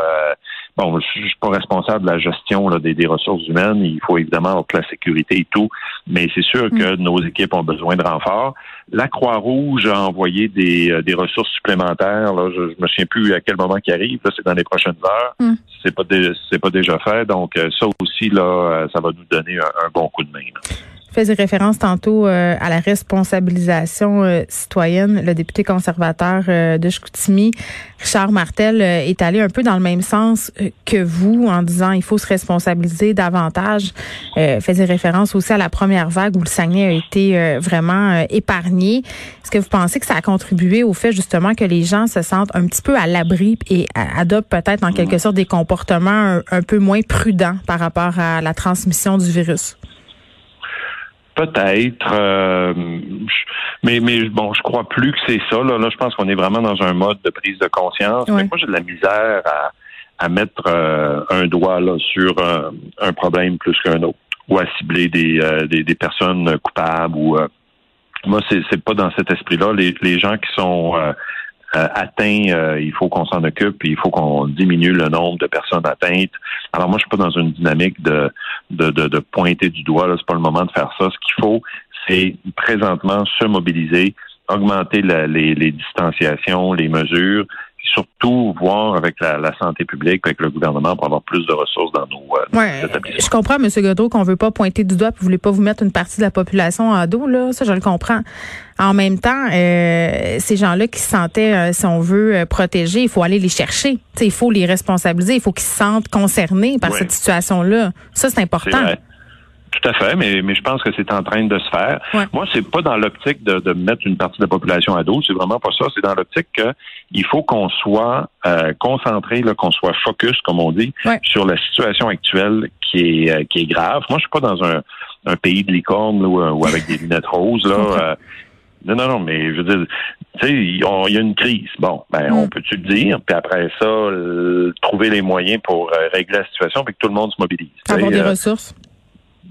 bon, 0.77 0.99
je 0.99 1.19
suis 1.21 1.35
pas 1.39 1.49
responsable 1.49 2.05
de 2.05 2.11
la 2.11 2.19
gestion 2.19 2.69
là, 2.69 2.79
des, 2.79 3.07
ressources 3.07 3.47
humaines. 3.47 3.83
Il 3.83 3.99
faut 4.05 4.17
évidemment 4.17 4.63
toute 4.63 4.81
la 4.81 4.87
sécurité 4.89 5.39
et 5.39 5.47
tout, 5.49 5.69
mais 6.07 6.27
c'est 6.33 6.43
sûr 6.43 6.69
que 6.69 6.95
mm. 6.95 7.01
nos 7.01 7.21
équipes 7.23 7.53
ont 7.53 7.63
besoin 7.63 7.95
de 7.95 8.03
renforts. 8.03 8.53
La 8.91 9.07
Croix-Rouge 9.07 9.87
a 9.87 9.99
envoyé 10.01 10.47
des, 10.47 10.91
euh, 10.91 11.01
des 11.01 11.13
ressources 11.13 11.49
supplémentaires. 11.51 12.33
Là, 12.33 12.49
je, 12.55 12.69
je 12.69 12.81
me 12.81 12.87
souviens 12.87 13.05
plus 13.09 13.33
à 13.33 13.41
quel 13.41 13.57
moment 13.57 13.77
qui 13.77 13.91
arrive. 13.91 14.19
Là, 14.23 14.31
c'est 14.35 14.45
dans 14.45 14.53
les 14.53 14.63
prochaines 14.63 14.95
heures. 15.03 15.35
Mm. 15.39 15.53
C'est 15.83 15.93
pas 15.93 16.03
c'est 16.51 16.59
pas 16.59 16.69
déjà 16.69 16.97
fait. 16.99 17.25
Donc 17.25 17.57
euh, 17.57 17.69
ça 17.79 17.87
aussi 18.01 18.29
là, 18.29 18.41
euh, 18.41 18.87
ça 18.93 18.99
va 19.01 19.09
nous 19.09 19.25
donner 19.29 19.57
un, 19.57 19.89
bon 19.93 20.09
coup 20.09 20.23
de 20.23 20.31
main 20.31 20.39
faisais 21.15 21.33
référence 21.33 21.79
tantôt 21.79 22.27
euh, 22.27 22.55
à 22.59 22.69
la 22.69 22.79
responsabilisation 22.79 24.23
euh, 24.23 24.43
citoyenne. 24.49 25.23
Le 25.25 25.33
député 25.33 25.63
conservateur 25.63 26.43
euh, 26.49 26.77
de 26.77 26.89
Chicoutimi, 26.89 27.51
Richard 27.99 28.33
Martel, 28.33 28.81
est 28.81 29.21
allé 29.21 29.39
un 29.39 29.47
peu 29.47 29.63
dans 29.63 29.75
le 29.75 29.79
même 29.79 30.01
sens 30.01 30.51
que 30.85 31.01
vous 31.01 31.47
en 31.47 31.63
disant 31.63 31.91
il 31.93 32.03
faut 32.03 32.17
se 32.17 32.27
responsabiliser 32.27 33.13
davantage. 33.13 33.93
faisait 34.35 34.85
référence 34.85 35.33
aussi 35.33 35.53
à 35.53 35.57
la 35.57 35.69
première 35.69 36.09
vague 36.09 36.35
où 36.35 36.41
le 36.41 36.47
Saguenay 36.47 36.85
a 36.85 36.91
été 36.91 37.57
vraiment 37.59 38.25
épargné. 38.29 38.97
Est-ce 38.97 39.49
que 39.49 39.57
vous 39.57 39.69
pensez 39.69 39.99
que 39.99 40.05
ça 40.05 40.15
a 40.15 40.21
contribué 40.21 40.83
au 40.83 40.93
fait 40.93 41.13
justement 41.13 41.55
que 41.55 41.63
les 41.63 41.83
gens 41.83 42.07
se 42.07 42.21
sentent 42.21 42.53
un 42.53 42.67
petit 42.67 42.81
peu 42.81 42.95
à 42.97 43.07
l'abri 43.07 43.57
et 43.69 43.87
adoptent 43.95 44.49
peut-être 44.49 44.83
en 44.83 44.91
quelque 44.91 45.17
sorte 45.17 45.35
des 45.35 45.45
comportements 45.45 46.41
un 46.51 46.61
peu 46.61 46.79
moins 46.79 47.01
prudents 47.01 47.57
par 47.65 47.79
rapport 47.79 48.19
à 48.19 48.41
la 48.41 48.53
transmission 48.53 49.17
du 49.17 49.31
virus? 49.31 49.77
Peut-être, 51.35 52.13
euh, 52.13 52.73
mais 53.83 53.99
mais 53.99 54.23
bon, 54.29 54.53
je 54.53 54.61
crois 54.61 54.87
plus 54.87 55.11
que 55.11 55.17
c'est 55.27 55.41
ça. 55.49 55.61
Là, 55.63 55.77
là 55.77 55.89
je 55.91 55.97
pense 55.97 56.15
qu'on 56.15 56.29
est 56.29 56.35
vraiment 56.35 56.61
dans 56.61 56.81
un 56.81 56.93
mode 56.93 57.17
de 57.25 57.29
prise 57.29 57.59
de 57.59 57.67
conscience. 57.67 58.27
Mais 58.29 58.43
moi, 58.45 58.57
j'ai 58.57 58.67
de 58.67 58.71
la 58.71 58.79
misère 58.79 59.41
à, 59.45 59.71
à 60.17 60.29
mettre 60.29 60.63
euh, 60.67 61.21
un 61.29 61.47
doigt 61.47 61.81
là 61.81 61.97
sur 61.99 62.33
un, 63.01 63.13
problème 63.13 63.57
plus 63.57 63.77
qu'un 63.83 64.01
autre, 64.03 64.17
ou 64.47 64.59
à 64.59 64.63
cibler 64.77 65.09
des, 65.09 65.39
euh, 65.41 65.67
des, 65.67 65.83
des, 65.83 65.95
personnes 65.95 66.57
coupables. 66.59 67.17
Ou 67.17 67.37
moi, 68.25 68.39
c'est 68.49 68.61
c'est 68.69 68.81
pas 68.81 68.93
dans 68.93 69.11
cet 69.17 69.29
esprit-là. 69.29 69.73
Les, 69.73 69.93
les 70.01 70.17
gens 70.17 70.37
qui 70.37 70.49
sont 70.55 70.93
euh, 71.75 71.87
atteint, 71.93 72.45
euh, 72.49 72.79
il 72.79 72.93
faut 72.93 73.09
qu'on 73.09 73.25
s'en 73.25 73.43
occupe, 73.43 73.83
il 73.83 73.97
faut 73.97 74.09
qu'on 74.09 74.47
diminue 74.47 74.93
le 74.93 75.09
nombre 75.09 75.37
de 75.39 75.47
personnes 75.47 75.85
atteintes. 75.85 76.31
Alors 76.71 76.87
moi, 76.87 76.97
je 76.97 77.01
suis 77.03 77.09
pas 77.09 77.17
dans 77.17 77.31
une 77.31 77.51
dynamique 77.51 78.01
de 78.01 78.31
de, 78.69 78.89
de, 78.89 79.19
pointer 79.19 79.69
du 79.69 79.83
doigt. 79.83 80.07
C'est 80.17 80.25
pas 80.25 80.33
le 80.33 80.39
moment 80.39 80.63
de 80.63 80.71
faire 80.71 80.89
ça. 80.97 81.09
Ce 81.09 81.17
qu'il 81.19 81.43
faut, 81.43 81.61
c'est 82.07 82.35
présentement 82.55 83.25
se 83.25 83.45
mobiliser, 83.45 84.15
augmenter 84.47 85.01
les, 85.01 85.53
les 85.53 85.71
distanciations, 85.71 86.73
les 86.73 86.87
mesures, 86.87 87.45
surtout 87.85 88.53
voir 88.59 88.95
avec 88.95 89.15
la, 89.19 89.51
santé 89.57 89.85
publique, 89.85 90.21
avec 90.25 90.39
le 90.41 90.49
gouvernement 90.49 90.95
pour 90.95 91.05
avoir 91.05 91.21
plus 91.21 91.45
de 91.45 91.53
ressources 91.53 91.91
dans 91.93 92.07
nos 92.07 92.23
euh, 92.37 92.57
ouais, 92.57 92.81
Je 93.19 93.29
comprends, 93.29 93.55
M. 93.55 93.69
Godot, 93.77 94.09
qu'on 94.09 94.23
veut 94.23 94.35
pas 94.35 94.51
pointer 94.51 94.83
du 94.83 94.95
doigt, 94.95 95.09
et 95.09 95.11
vous 95.17 95.23
voulez 95.23 95.37
pas 95.37 95.51
vous 95.51 95.61
mettre 95.61 95.83
une 95.83 95.91
partie 95.91 96.17
de 96.17 96.21
la 96.21 96.31
population 96.31 96.91
en 96.91 97.07
dos, 97.07 97.27
là. 97.27 97.51
Ça, 97.53 97.65
je 97.65 97.73
le 97.73 97.81
comprends. 97.81 98.21
En 98.77 98.93
même 98.93 99.19
temps, 99.19 99.47
euh, 99.53 100.37
ces 100.39 100.57
gens-là 100.57 100.87
qui 100.87 100.99
se 100.99 101.09
sentaient, 101.09 101.53
euh, 101.53 101.73
si 101.73 101.85
on 101.85 102.01
veut, 102.01 102.35
euh, 102.35 102.45
protégés, 102.45 103.03
il 103.03 103.09
faut 103.09 103.23
aller 103.23 103.39
les 103.39 103.49
chercher. 103.49 103.99
il 104.19 104.31
faut 104.31 104.51
les 104.51 104.65
responsabiliser. 104.65 105.35
Il 105.35 105.41
faut 105.41 105.53
qu'ils 105.53 105.65
se 105.65 105.77
sentent 105.77 106.09
concernés 106.09 106.77
par 106.79 106.93
cette 106.93 107.11
situation-là. 107.11 107.91
Ça, 108.13 108.29
c'est 108.29 108.41
important. 108.41 108.95
Tout 109.81 109.89
à 109.89 109.93
fait, 109.93 110.15
mais, 110.15 110.41
mais 110.41 110.55
je 110.55 110.61
pense 110.61 110.81
que 110.83 110.89
c'est 110.95 111.11
en 111.11 111.21
train 111.23 111.43
de 111.43 111.59
se 111.59 111.69
faire. 111.69 111.99
Moi, 112.33 112.45
c'est 112.53 112.67
pas 112.69 112.81
dans 112.81 112.95
l'optique 112.97 113.43
de, 113.43 113.59
de, 113.59 113.73
mettre 113.73 114.01
une 114.05 114.17
partie 114.17 114.37
de 114.37 114.43
la 114.43 114.47
population 114.47 114.95
à 114.95 115.03
dos, 115.03 115.21
c'est 115.25 115.33
vraiment 115.33 115.59
pas 115.59 115.71
ça. 115.77 115.85
C'est 115.93 116.01
dans 116.01 116.15
l'optique 116.15 116.47
qu'il 116.53 117.25
faut 117.25 117.43
qu'on 117.43 117.69
soit 117.69 118.29
euh, 118.45 118.73
concentré, 118.79 119.41
qu'on 119.57 119.71
soit 119.71 119.93
focus, 120.03 120.39
comme 120.41 120.59
on 120.59 120.71
dit, 120.71 120.93
sur 121.23 121.45
la 121.45 121.57
situation 121.57 122.07
actuelle 122.07 122.69
qui 122.81 122.99
est, 122.99 123.31
euh, 123.31 123.43
qui 123.49 123.59
est 123.59 123.65
grave. 123.65 124.03
Moi, 124.09 124.19
je 124.19 124.21
suis 124.21 124.29
pas 124.29 124.39
dans 124.39 124.63
un, 124.63 124.81
un 125.25 125.35
pays 125.35 125.63
de 125.63 125.71
licorne 125.71 126.25
ou, 126.25 126.41
ou, 126.41 126.65
avec 126.65 126.85
des 126.87 126.97
lunettes 126.97 127.25
roses. 127.25 127.65
Là, 127.65 127.75
euh, 128.01 128.15
non, 128.85 128.95
non, 128.95 129.07
non, 129.07 129.19
mais 129.19 129.53
je 129.53 129.61
veux 129.61 129.63
dire, 129.63 129.85
tu 130.39 130.47
sais, 130.47 130.53
il 130.53 130.77
y 130.77 131.17
a 131.17 131.21
une 131.21 131.35
crise. 131.35 131.69
Bon, 131.79 132.03
ben, 132.11 132.31
on 132.31 132.45
mm. 132.45 132.49
peut-tu 132.49 132.75
le 132.77 132.95
dire, 132.95 133.19
puis 133.25 133.35
après 133.35 133.69
ça, 133.79 133.87
trouver 134.81 135.09
les 135.09 135.21
moyens 135.21 135.59
pour 135.63 135.91
euh, 135.91 136.07
régler 136.13 136.39
la 136.39 136.45
situation, 136.45 136.83
puis 136.83 136.93
que 136.93 136.99
tout 136.99 137.07
le 137.07 137.15
monde 137.15 137.31
se 137.31 137.41
mobilise. 137.41 137.69
Avoir 137.89 138.11
des 138.11 138.21
ressources. 138.21 138.75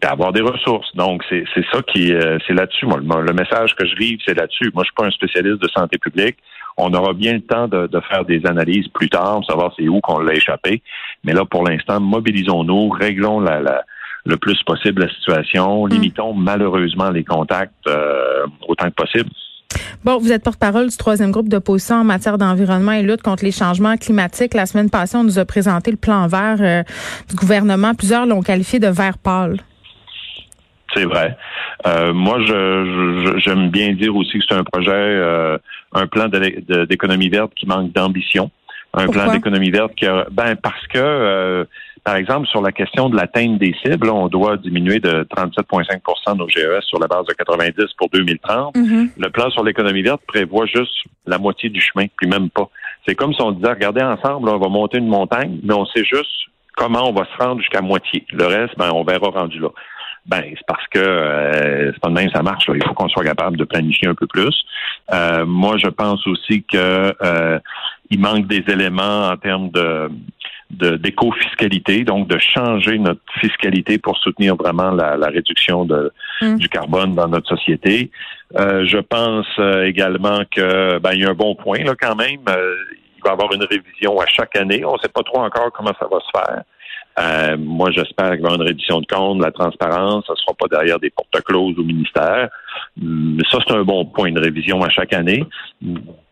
D'avoir 0.01 0.33
des 0.33 0.43
ressources. 0.43 0.95
Donc, 0.97 1.23
c'est 1.29 1.45
ça 1.73 1.81
qui 1.83 2.13
c'est 2.47 2.53
là-dessus. 2.53 2.87
Moi, 2.87 2.99
le, 3.01 3.33
message 3.33 3.75
que 3.75 3.87
je 3.87 3.95
livre, 3.95 4.21
c'est 4.27 4.35
là-dessus. 4.35 4.71
Moi, 4.75 4.83
je 4.83 4.89
suis 4.89 4.95
pas 4.97 5.07
un 5.07 5.11
spécialiste 5.11 5.63
de 5.63 5.69
santé 5.69 5.99
publique. 5.99 6.37
On 6.77 6.93
aura 6.93 7.13
bien 7.13 7.35
le 7.35 7.41
temps 7.41 7.69
de, 7.69 7.89
faire 8.09 8.25
des 8.25 8.45
analyses 8.45 8.89
plus 8.89 9.09
tard, 9.09 9.41
savoir 9.49 9.73
c'est 9.79 9.89
où 9.89 10.01
qu'on 10.01 10.19
l'a 10.19 10.35
échappé. 10.35 10.83
Mais 11.23 11.33
là, 11.33 11.45
pour 11.45 11.67
l'instant, 11.67 12.01
mobilisons-nous, 12.01 12.89
réglons 12.89 13.41
la, 13.41 13.85
le 14.27 14.37
plus 14.37 14.61
possible 14.65 15.03
la 15.03 15.09
situation, 15.09 15.87
mm. 15.87 15.91
limitons 15.91 16.35
malheureusement 16.35 17.11
les 17.11 17.25
contacts 17.25 17.73
euh, 17.87 18.47
autant 18.69 18.87
que 18.87 18.95
possible. 18.95 19.31
Bon, 20.05 20.19
vous 20.19 20.33
êtes 20.33 20.45
porte-parole 20.45 20.89
du 20.89 20.97
troisième 20.97 21.31
groupe 21.31 21.49
d'opposition 21.49 21.97
en 21.97 22.05
matière 22.05 22.39
d'environnement 22.39 22.93
et 22.93 23.03
lutte 23.03 23.23
contre 23.23 23.45
les 23.45 23.51
changements 23.51 23.97
climatiques. 23.97 24.55
La 24.55 24.67
semaine 24.67 24.91
passée, 24.91 25.17
on 25.17 25.25
nous 25.25 25.39
a 25.39 25.45
présenté 25.45 25.91
le 25.91 25.97
plan 25.97 26.27
vert 26.27 26.59
euh, 26.61 26.83
du 27.29 27.37
gouvernement. 27.37 27.95
Plusieurs 27.95 28.27
l'ont 28.27 28.43
qualifié 28.43 28.79
de 28.79 28.89
vert 28.89 29.19
pâle. 29.19 29.61
C'est 30.95 31.05
vrai. 31.05 31.37
Euh, 31.87 32.13
moi, 32.13 32.39
je, 32.41 33.39
j'aime 33.39 33.71
bien 33.71 33.93
dire 33.93 34.15
aussi 34.15 34.39
que 34.39 34.45
c'est 34.49 34.55
un 34.55 34.65
projet, 34.65 34.91
euh, 34.93 35.59
un 35.93 36.07
plan 36.07 36.29
d'économie 36.29 37.29
verte 37.29 37.53
qui 37.55 37.67
manque 37.67 37.93
d'ambition. 37.93 38.51
Un 38.97 39.09
plan 39.09 39.33
d'économie 39.33 39.71
verte 39.71 39.93
qui 39.97 40.07
a, 40.07 40.27
ben 40.31 40.55
parce 40.55 40.87
que, 40.87 40.99
euh, 40.99 41.65
par 42.05 42.15
exemple, 42.15 42.47
sur 42.47 42.63
la 42.63 42.71
question 42.71 43.09
de 43.09 43.17
l'atteinte 43.17 43.59
des 43.59 43.75
cibles, 43.83 44.09
on 44.09 44.29
doit 44.29 44.57
diminuer 44.57 45.01
de 45.01 45.27
37,5% 45.37 46.37
nos 46.37 46.49
GES 46.49 46.85
sur 46.87 47.01
la 47.01 47.09
base 47.09 47.27
de 47.27 47.33
90 47.33 47.87
pour 47.99 48.09
2030. 48.11 48.77
Mm-hmm. 48.77 49.09
Le 49.19 49.31
plan 49.31 49.51
sur 49.51 49.65
l'économie 49.65 50.03
verte 50.03 50.23
prévoit 50.29 50.67
juste 50.67 50.95
la 51.27 51.39
moitié 51.39 51.71
du 51.71 51.81
chemin, 51.81 52.07
puis 52.17 52.29
même 52.29 52.51
pas. 52.51 52.69
C'est 53.07 53.17
comme 53.17 53.35
si 53.35 53.43
on 53.43 53.51
disait, 53.51 53.71
regardez 53.71 54.03
ensemble, 54.03 54.49
on 54.49 54.59
va 54.59 54.69
monter 54.69 54.99
une 54.99 55.09
montagne, 55.09 55.59
mais 55.65 55.75
on 55.75 55.87
sait 55.87 56.05
juste 56.05 56.31
comment 56.77 57.09
on 57.09 57.13
va 57.13 57.25
se 57.25 57.43
rendre 57.43 57.61
jusqu'à 57.61 57.81
moitié. 57.81 58.25
Le 58.33 58.47
reste, 58.47 58.77
ben, 58.79 58.91
on 58.93 59.05
verra 59.05 59.29
rendu 59.31 59.59
là. 59.59 59.69
Ben, 60.27 60.43
c'est 60.57 60.67
parce 60.67 60.87
que 60.89 60.99
euh, 60.99 61.93
c'est 61.93 62.01
pas 62.01 62.09
de 62.09 62.15
même 62.15 62.31
ça 62.31 62.43
marche. 62.43 62.71
Il 62.75 62.83
faut 62.83 62.95
qu'on 62.95 63.09
soit 63.09 63.25
capable 63.25 63.59
de 63.59 63.65
planifier 63.65 64.09
un 64.09 64.15
peu 64.15 64.27
plus. 64.27 64.55
Euh, 65.13 65.45
moi, 65.45 65.77
je 65.77 65.89
pense 65.89 66.27
aussi 66.27 66.63
que 66.63 67.15
euh, 67.23 67.59
il 68.11 68.21
manque 68.21 68.47
des 68.47 68.65
éléments 68.69 69.29
en 69.29 69.37
termes 69.37 69.71
de 69.71 70.11
d'éco-fiscalité, 70.71 72.03
donc 72.03 72.27
de 72.27 72.37
changer 72.39 72.99
notre 72.99 73.21
fiscalité 73.39 73.99
pour 73.99 74.19
soutenir 74.19 74.57
vraiment 74.57 74.91
la, 74.91 75.29
réduction 75.29 75.85
de, 75.85 76.11
hum. 76.41 76.59
du 76.59 76.69
carbone 76.69 77.15
dans 77.15 77.29
notre 77.29 77.49
société. 77.49 78.11
je 78.57 78.99
pense 78.99 79.47
également 79.85 80.41
que 80.51 80.99
ben, 80.99 81.13
il 81.13 81.21
y 81.21 81.27
a 81.27 81.31
un 81.31 81.35
bon 81.35 81.55
point 81.55 81.85
là 81.85 81.95
quand 82.01 82.17
même. 82.17 82.41
il 82.49 83.23
va 83.23 83.31
y 83.31 83.33
avoir 83.33 83.53
une 83.53 83.63
révision 83.63 84.19
à 84.19 84.27
chaque 84.27 84.57
année. 84.57 84.85
On 84.85 84.95
ne 84.95 84.99
sait 84.99 85.09
pas 85.09 85.23
trop 85.23 85.43
encore 85.43 85.71
comment 85.71 85.93
ça 86.01 86.09
va 86.11 86.19
se 86.19 86.31
faire. 86.35 86.65
Euh, 87.19 87.57
moi, 87.59 87.91
j'espère 87.93 88.33
qu'il 88.33 88.41
y 88.41 88.45
avoir 88.45 88.55
une 88.57 88.67
réduction 88.67 89.01
de 89.01 89.07
compte, 89.07 89.41
la 89.41 89.53
transparence, 89.53 90.27
ça 90.27 90.33
ne 90.33 90.37
sera 90.37 90.55
pas 90.55 90.67
derrière 90.69 90.99
des 90.99 91.11
porte 91.11 91.41
closes 91.43 91.79
au 91.79 91.85
ministère. 91.85 92.51
Mais 93.01 93.43
ça, 93.51 93.59
c'est 93.67 93.75
un 93.75 93.85
bon 93.85 94.05
point 94.07 94.33
de 94.33 94.41
révision 94.41 94.83
à 94.83 94.91
chaque 94.91 95.13
année. 95.13 95.45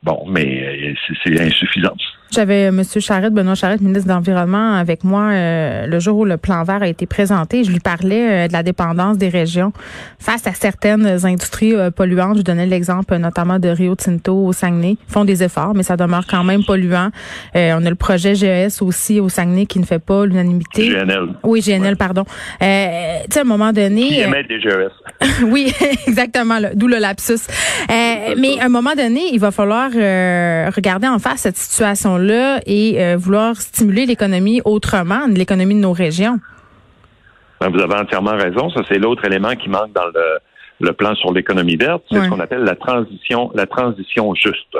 Bon, 0.02 0.24
mais 0.28 0.94
c'est 1.24 1.40
insuffisant. 1.40 1.96
J'avais 2.34 2.62
M. 2.62 2.82
Charette, 2.82 3.34
Benoît 3.34 3.54
Charette, 3.54 3.82
ministre 3.82 4.08
de 4.08 4.14
l'Environnement, 4.14 4.72
avec 4.72 5.04
moi 5.04 5.24
euh, 5.32 5.86
le 5.86 6.00
jour 6.00 6.16
où 6.16 6.24
le 6.24 6.38
plan 6.38 6.64
vert 6.64 6.82
a 6.82 6.88
été 6.88 7.04
présenté. 7.04 7.62
Je 7.62 7.70
lui 7.70 7.78
parlais 7.78 8.44
euh, 8.44 8.48
de 8.48 8.54
la 8.54 8.62
dépendance 8.62 9.18
des 9.18 9.28
régions 9.28 9.74
face 10.18 10.46
à 10.46 10.52
certaines 10.52 11.26
industries 11.26 11.74
euh, 11.74 11.90
polluantes. 11.90 12.38
Je 12.38 12.42
donnais 12.42 12.64
l'exemple 12.64 13.16
notamment 13.16 13.58
de 13.58 13.68
Rio 13.68 13.96
Tinto 13.96 14.46
au 14.46 14.54
Saguenay. 14.54 14.96
Ils 15.06 15.12
font 15.12 15.26
des 15.26 15.42
efforts, 15.42 15.74
mais 15.74 15.82
ça 15.82 15.98
demeure 15.98 16.26
quand 16.26 16.42
même 16.42 16.64
polluant. 16.64 17.10
on 17.54 17.84
a 17.84 17.90
le 17.90 17.96
projet 17.96 18.34
GES 18.34 18.80
aussi 18.80 19.20
au 19.20 19.28
Saguenay 19.28 19.66
qui 19.66 19.78
ne 19.78 19.84
fait 19.84 19.98
pas 19.98 20.24
l'unanimité. 20.24 20.88
GNL. 20.88 21.34
Oui, 21.42 21.60
GNL, 21.60 21.98
pardon. 21.98 22.24
tu 22.24 22.30
sais, 22.60 23.38
à 23.38 23.40
un 23.42 23.44
moment 23.44 23.74
donné... 23.74 24.08
Qui 24.08 24.20
émet 24.20 24.44
des 24.44 24.58
GES. 24.58 24.90
oui, 25.44 25.70
exactement, 26.06 26.31
d'où 26.74 26.86
le 26.88 26.98
lapsus. 26.98 27.46
mais 27.88 28.58
à 28.60 28.66
un 28.66 28.68
moment 28.68 28.94
donné, 28.96 29.30
il 29.32 29.38
va 29.38 29.50
falloir 29.50 29.90
regarder 29.90 31.08
en 31.08 31.18
face 31.18 31.42
cette 31.42 31.56
situation 31.56 32.16
là 32.16 32.60
et 32.66 33.02
euh, 33.02 33.16
vouloir 33.16 33.56
stimuler 33.56 34.06
l'économie 34.06 34.60
autrement, 34.64 35.26
l'économie 35.28 35.74
de 35.74 35.80
nos 35.80 35.92
régions. 35.92 36.38
Ben, 37.60 37.70
vous 37.70 37.80
avez 37.80 37.94
entièrement 37.94 38.36
raison. 38.36 38.70
Ça, 38.70 38.82
c'est 38.88 38.98
l'autre 38.98 39.24
élément 39.24 39.54
qui 39.54 39.68
manque 39.68 39.92
dans 39.92 40.06
le, 40.80 40.92
plan 40.92 41.14
sur 41.14 41.32
l'économie 41.32 41.76
verte. 41.76 42.02
C'est 42.10 42.20
ce 42.20 42.28
qu'on 42.28 42.40
appelle 42.40 42.64
la 42.64 42.74
transition, 42.74 43.50
la 43.54 43.66
transition 43.66 44.34
juste. 44.34 44.76